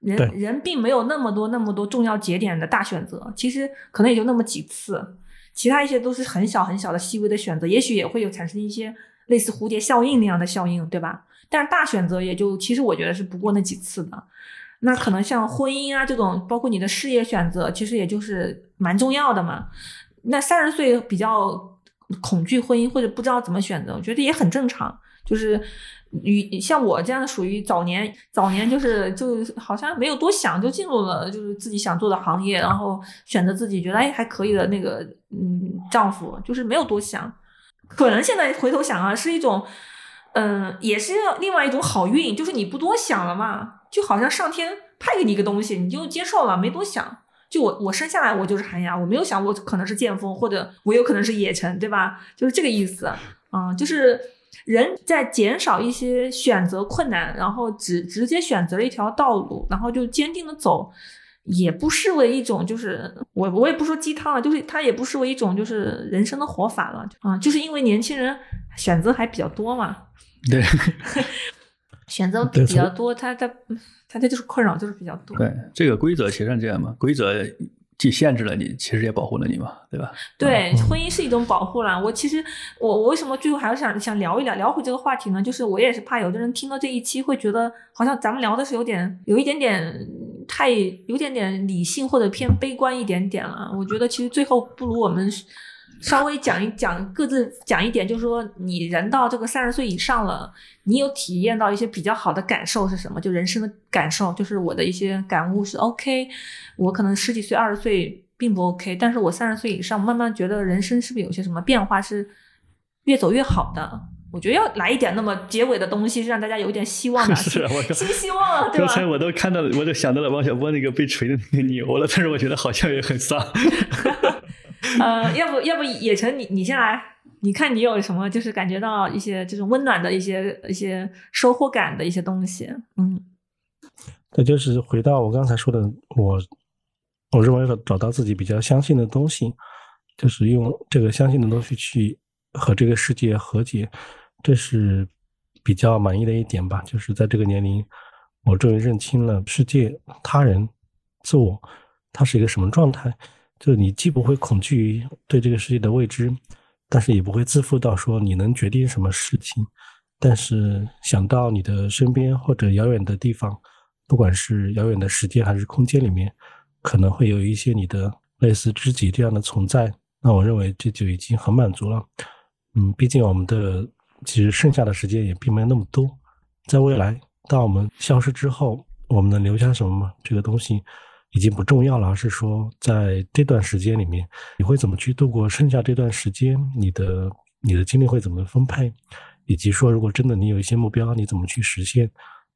[0.02, 5.18] 人人并没有那么多那么多重要节点的大选择，其实可能也就那么几次，
[5.54, 8.94] 其他一些都是很小很小的细微的选择，也许也会有产生一些
[9.28, 11.26] 类似蝴蝶效应那样的效应，对吧？
[11.50, 14.24] 但是大选择也就其实我觉得是不过那几次的。
[14.82, 19.70] 那可能像婚姻啊这种，包括你的事业选择，其实也就是蛮重要的嘛。
[20.24, 21.73] 那三十岁比较。
[22.22, 24.98] 恐惧婚姻或者不知道怎么选择，我觉得也很正常。
[25.26, 25.58] 就是
[26.22, 35.00] 与像我这样属于早年早年就是就好像没有多想就进入了就是自己想做的行业，然后选择自己觉得哎还可以的那个
[35.32, 37.34] 嗯丈夫，就是没有多想。
[37.88, 39.66] 可能现在回头想啊，是一种
[40.34, 47.20] 嗯，也是另外一种好运，就是你不多想了嘛，就好像上天派给你一个东西，你就接受了，没多想。
[47.54, 52.20] 就我我生下来我就是寒鸦，我没有想过可能是剑锋，或者我有可能是野城，对吧？
[52.36, 53.06] 就是这个意思
[53.52, 54.20] 啊，就是。
[54.66, 60.90] 人在减少一些选择困难，然后直直接选择了一条道路，然后就坚定的走，
[61.46, 68.38] 也不失为一种，就是我我也不说鸡汤了，就是它也不失为一种就是人生的活法了啊，就是因为年轻人
[68.78, 69.98] 选择还比较多嘛，
[70.50, 70.64] 对，
[72.14, 73.50] 选择比较多，他他
[74.08, 75.36] 他这就是困扰就是比较多。
[75.38, 77.44] 对，这个规则其实是这样嘛，规则。
[77.96, 80.12] 既限制了你，其实也保护了你嘛，对吧？
[80.38, 81.98] 对，婚姻是一种保护啦。
[81.98, 82.44] 我其实，
[82.80, 85.42] 我我为什么最后还是想想聊一聊，聊回这个话题呢？
[85.42, 90.06] 就是我也是怕有的人听到这一期会觉得，好像咱们聊的是有点，有一点点
[90.48, 90.70] 太，
[91.08, 93.72] 有点点理性或者偏悲观一点点了。
[93.78, 95.32] 我觉得其实最后不如我们。
[96.02, 100.52] 稍微讲一讲，各自讲一点，就是说，你人到这个三十岁以上了，
[100.84, 103.22] 你有体验到一些比较好的感受是什么？
[103.22, 106.28] 就人生的感受，就是我的一些感悟是 OK。
[106.78, 112.30] 我可能十几岁、二十岁并不 OK，但是我三十岁以上，慢慢觉得人生是不是有些什么变化是
[113.06, 114.02] 越走越好的？
[114.34, 118.88] 我觉得要来一点那么结尾的东西，是让大家有一点希望的， 是新希望，对吧？
[118.88, 123.40] 刚才我都看到，我都想到了王小波那个被锤的那个牛了，但是我觉得好像也很丧。
[125.00, 127.02] 呃，要不要不野城，你你先来，
[127.40, 133.24] 你看你有什么就是感觉到一些这种温暖的一些一些收获感的一些东西，嗯，
[134.36, 135.80] 那就是回到我刚才说的，
[136.18, 136.38] 我
[137.32, 139.54] 我认为找到自己比较相信的东西，
[140.18, 142.20] 就是用这个相信的东西去
[142.54, 143.90] 和这个世界和解，
[144.44, 145.08] 这是
[145.64, 146.82] 比较满意的一点吧。
[146.86, 147.84] 就是在这个年龄，
[148.44, 150.68] 我终于认清了世界、他人、
[151.22, 151.58] 自我，
[152.12, 153.16] 它是一个什么状态。
[153.64, 156.30] 就你既不会恐惧对这个世界的未知，
[156.90, 159.66] 但是也不会自负到说你能决定什么事情。
[160.20, 163.58] 但是想到你的身边或者遥远的地方，
[164.06, 166.30] 不管是遥远的时间还是空间里面，
[166.82, 169.90] 可能会有一些你的类似知己这样的存在，
[170.22, 172.06] 那我认为这就已经很满足了。
[172.76, 173.90] 嗯，毕竟我们的
[174.26, 176.12] 其实剩下的时间也并没有那么多，
[176.66, 180.14] 在未来，当我们消失之后，我们能留下什么吗？
[180.22, 180.84] 这个东西。
[181.34, 184.28] 已经不重要了，而是说在这段时间里面，
[184.58, 186.58] 你会怎么去度过剩下这段时间？
[186.76, 187.30] 你的
[187.60, 188.94] 你的精力会怎么分配？
[189.46, 192.10] 以及说，如果真的你有一些目标，你怎么去实现？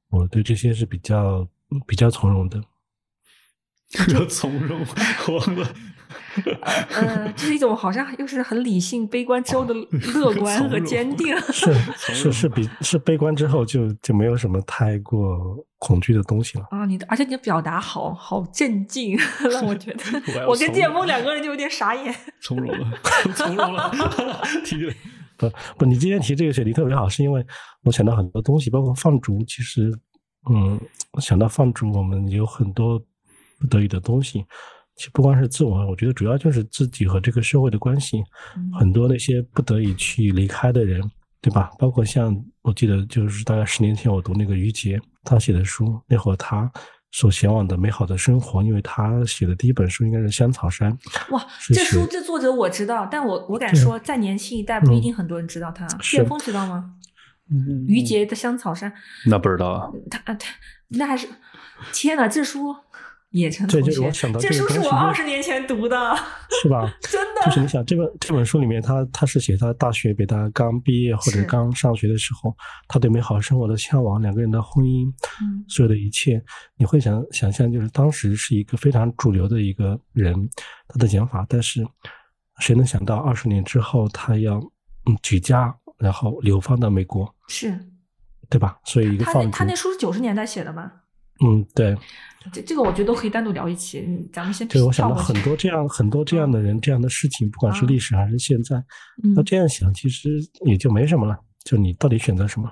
[0.09, 1.47] 我对这些是比较
[1.85, 2.61] 比较从容的。
[4.05, 5.67] 比较从容，慌了。
[6.89, 9.73] 呃，这是一种好像又是很理性、悲观之后的
[10.13, 11.35] 乐观和坚定。
[11.51, 11.73] 是
[12.13, 16.85] 是是，比是悲观之后就就没有什么太过恐惧的东西了啊！
[16.85, 19.17] 你的，而且你的表达好好镇静，
[19.51, 20.03] 让我觉得
[20.47, 22.13] 我跟建峰两个人就有点傻眼。
[22.41, 22.99] 从容了，
[23.35, 23.91] 从容了。
[24.65, 24.91] 提
[25.37, 27.45] 不不，你今天提这个选题特别好，是因为
[27.83, 29.43] 我想到很多东西，包括放逐。
[29.45, 29.91] 其实，
[30.49, 30.79] 嗯，
[31.19, 32.97] 想到放逐，我们有很多
[33.59, 34.43] 不得已的东西。
[34.97, 38.21] 其实不光是自我，我觉得主要就是自己和这个社会的关系。
[38.77, 40.99] 很多那些不得已去离开的人，
[41.39, 41.69] 对吧？
[41.77, 46.69] 包括像我记得，就是大概十年前我读那个于杰他写的书，那会儿他
[47.11, 50.91] 所向往的美好的生活，因为他写的第一本书应该是《香草山》。
[51.33, 55.87] 哇，这书这作者我知道，但我我敢说，在年轻一代不一定很多人知道他。
[56.01, 56.95] 旋风知道吗？
[57.87, 58.91] 于杰的《香草山》
[59.27, 59.91] 那不知道啊。
[60.09, 60.47] 他他
[60.89, 61.27] 那还是
[61.93, 62.75] 天哪，这书。
[63.31, 66.15] 野城同学，这书是我二十年前读的，
[66.61, 66.89] 是吧？
[67.09, 72.55] 真的，就是你想这本这本书里面，他他是写他大学北大刚毕业或者刚上学的时候，
[72.87, 75.07] 他对美好生活的向往，两个人的婚姻，
[75.41, 76.41] 嗯，所有的一切，
[76.77, 80.33] 你会想想象，就是当时是一个非常主流的一个人，
[80.87, 81.45] 他的讲法。
[81.49, 81.85] 但是
[82.59, 84.55] 谁能想到二十年之后，他要
[85.05, 87.77] 嗯举家然后流放到美国，是，
[88.49, 88.79] 对吧？
[88.85, 90.89] 所以一个放他那书是九十年代写的吗？
[91.45, 91.95] 嗯，对。
[92.51, 94.67] 这这个我觉得都可以单独聊一期，咱们先。
[94.67, 98.83] 对，我想到很多这样很多这样的人，这样的事情，不管是历史还是现在，
[99.35, 100.29] 那这样想其实
[100.65, 101.37] 也就没什么了。
[101.63, 102.69] 就你到底选择什么，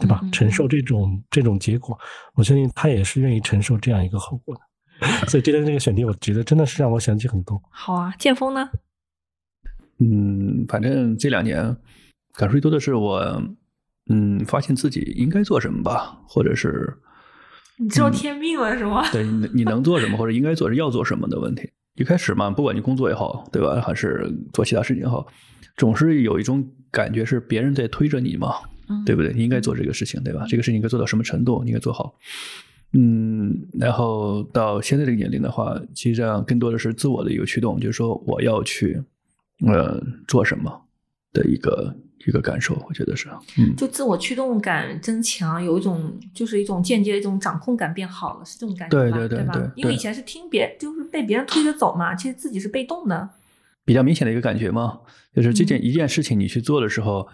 [0.00, 0.20] 对吧？
[0.32, 1.98] 承受这种这种结果，
[2.34, 4.60] 我相信他也是愿意承受这样一个后果的。
[5.28, 7.60] 所以今天这个选题，我觉得真的是让我想起很多。
[7.70, 8.68] 好啊，剑锋呢？
[9.98, 11.76] 嗯，反正这两年
[12.34, 13.42] 感受最多的是我，
[14.10, 16.98] 嗯，发现自己应该做什么吧，或者是。
[17.80, 19.08] 你知道天命了是吗？
[19.12, 21.70] 对，你你能做什么或者应该做是要做什么的问题。
[21.94, 23.80] 一开始嘛，不管你工作也好，对吧？
[23.80, 25.26] 还是做其他事情也好，
[25.76, 28.54] 总是有一种感觉是别人在推着你嘛，
[29.04, 29.32] 对不对？
[29.32, 30.44] 你应该做这个事情，对吧？
[30.48, 31.62] 这个事情应该做到什么程度？
[31.64, 32.14] 你应该做好。
[32.92, 39.02] 嗯，然后到现在这个年龄的话，其实这样更多的是自我的一个驱动，就是说我要去
[39.66, 40.80] 呃做什么
[41.32, 41.94] 的一个
[42.26, 49.18] 一个感受，我觉得是，嗯，就自我驱动感增强，有一种就是一种间接的一种掌控感变好了，是这种感觉吧？
[49.18, 49.52] 对对对吧？
[49.54, 53.28] 对因为以前是听别就是被别人推着走嘛，其实自己是被动的。
[53.84, 55.00] 比较明显的一个感觉嘛，
[55.34, 57.26] 就是这件一件事情你去做的时候，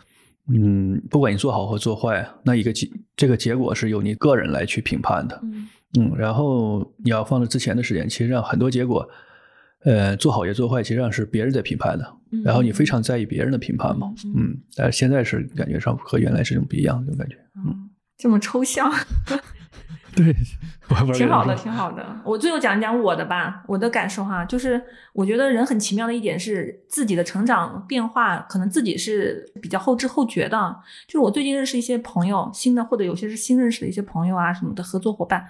[0.53, 5.69] 嗯，不管你做好或做坏，那一个结这个结果是由你个人来去评判的，嗯
[5.99, 9.09] 嗯，然后你要放在之前的时间，其实让很多结果，
[9.85, 18.91] 呃，做好也做坏，其实上是别人在评判的，嗯然后你非常在意别人的评判嘛，嗯嗯，但是现在是感觉上和原来是种不一样的这种感觉，嗯，这么抽象，
[20.17, 20.33] 对，
[21.13, 22.21] 挺好的，挺好的。
[22.25, 24.81] 我最后讲一讲我的吧，我的感受哈，就是
[25.13, 30.77] 我觉得人很奇妙的一点是自己的成长变化，可能自己是比较后知后觉的。
[31.09, 35.45] 就是我最近认识一些朋友，新的或者有些是新认识的一些朋友啊什么的合作伙伴，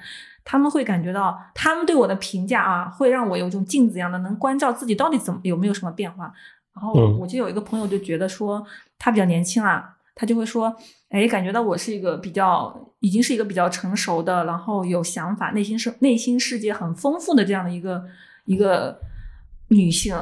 [0.45, 6.33] 他们会感觉到他们对我的评价啊，会让我有一种镜子一样的，能关照自己到底怎么有没有什么变化。
[6.75, 8.65] 然后嗯我就有一个朋友就觉得说
[8.99, 10.75] 他比较年轻啊，他就会说，
[11.11, 18.03] 哎，感觉到我是一个比较已经是一个比较成熟的，然后有想法、内心世内心世界很丰富的这样的一个
[18.45, 18.99] 一个
[19.69, 20.17] 女性，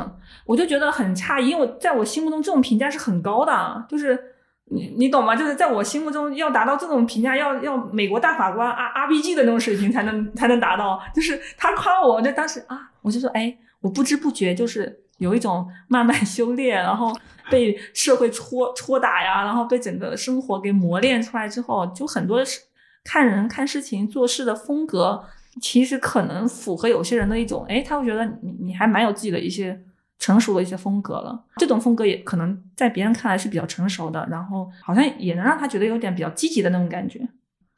[0.47, 4.19] 我就觉得很诧异，因为我在我心目中这种评价是很高的啊，就是
[4.67, 5.35] 你你懂吗？
[5.37, 11.01] 就是在我心目中要达到这种评价，要要美国大法官 R R B G 的那种水平才能才能达到。
[11.15, 17.17] 就是他夸我，我就当时啊，我就说，哎，我不知不觉就是有一种慢慢修炼，然后
[17.51, 22.61] 被社会戳戳打呀，然后被整个生活给磨练出来之后，就很多事
[23.05, 25.25] 看人看事情做事的风格，
[25.61, 29.81] 其实可能符合有些人的一种，哎，他会觉得你你还蛮有自己的一些
[30.19, 31.45] 成熟的一些风格了。
[31.57, 37.21] 这种风格也可能在别人看来是比较成熟的，然后好像也能让他觉得有点比较积极的那种感觉。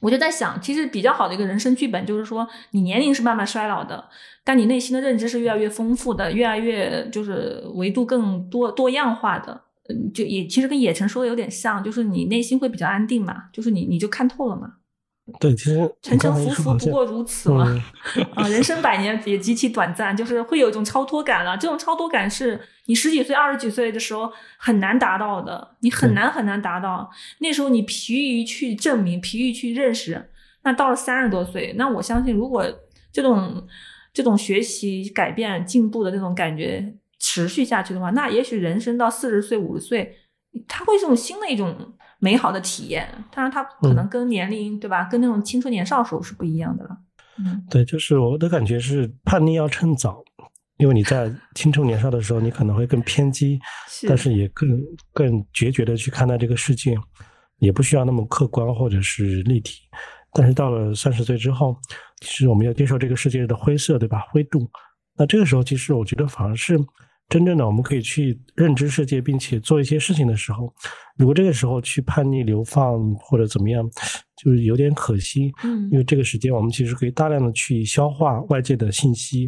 [0.04, 4.04] 我就在想，其实比较好的一个人生剧本就是说，你年龄是慢慢衰老的，
[4.44, 9.62] 但你内心的认知是越来越丰富的，越来越就是维度更多多样化的。
[9.88, 14.74] 嗯，就也其实跟野城说的有点像，就是你内心会比较安定嘛，就是你你就看透了嘛。
[15.40, 17.64] 对，其实沉沉浮浮不过如此嘛。
[18.16, 21.56] 嗯 啊，人生百年也极其短暂，就是会有一种超脱感了。
[21.56, 27.10] 这种超脱感是你十几岁、二十几岁的时候很难达到的，你很难很难达到。
[27.38, 30.30] 那时候你疲于去证明，疲于去认识。
[30.62, 32.64] 那到了三十多岁，那我相信，如果
[33.10, 33.66] 这种
[34.12, 40.18] 这种学习、改变、进步的那种感觉持续下去的话，那也许人生到四十岁、五十岁，
[40.68, 41.94] 它会是种新的一种
[42.24, 43.06] 美好的体验。
[43.30, 45.06] 当然，它可能跟年龄，对吧？
[45.10, 46.90] 跟那种青春年少时候是不一样的了。
[47.38, 50.22] 嗯对，就是我的感觉是叛逆要趁早，
[50.78, 53.58] 因为你在青春年少的时候，你可能会更偏激，
[53.88, 54.80] 是但是也更
[55.12, 56.96] 更决绝的去看待这个世界，
[57.58, 59.80] 也不需要那么客观或者是立体。
[60.32, 61.76] 但是到了三十岁之后，
[62.20, 64.22] 其实我们要接受这个世界的灰色，对吧？
[64.30, 64.70] 灰度。
[65.16, 66.76] 那这个时候，其实我觉得反而是
[67.28, 70.72] 真正的我们可以去认知世界，并且做一些事情的时候，
[71.16, 73.88] 如果这个时候去叛逆、流放或者怎么样，
[74.36, 75.50] 就是有点可惜。
[75.64, 79.46] 嗯因为这个时间我们其实可以大量的去消化外界的信息，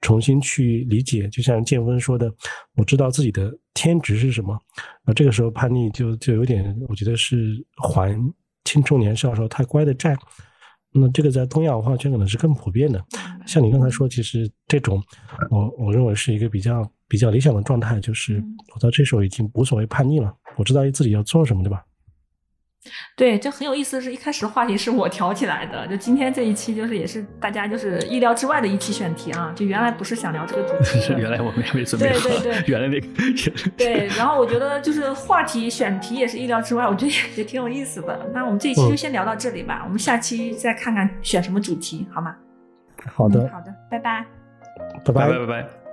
[0.00, 1.28] 重新去理解。
[1.28, 2.32] 就像建峰说的，
[2.76, 4.58] 我知道自己的天职是什么。
[5.04, 8.16] 那这个时候叛逆就就有点，我觉得是还
[8.64, 10.16] 青春年少时候太乖的债。
[10.98, 13.02] 那这个在东亚文化圈可能是更普遍的。
[13.46, 15.02] 像你刚才说，其实这种，
[15.50, 21.84] 我我认为是一个比较比较理想的状态，就是嗯我到这时候已经无所谓叛逆了，我知道自己要做什么，对吧？
[23.16, 33.06] 对，这很有意思的是，一开始话题是我挑起来的，就今天这一期就是也是大家就是意料之外的一期选题啊，就原来不是想聊这个主题是， 原来我们也没准备好，对对对原来那个
[33.76, 38.30] 对，然后我觉得就是话题选题也是意料之外，我觉得也也挺有意思的。
[38.34, 42.34] 那我们这一期就先聊到这里吧，我们下期再看看选什么主题，好吗？
[43.14, 44.24] 好的嗯，好的，拜拜。
[45.04, 45.85] 拜拜拜拜拜。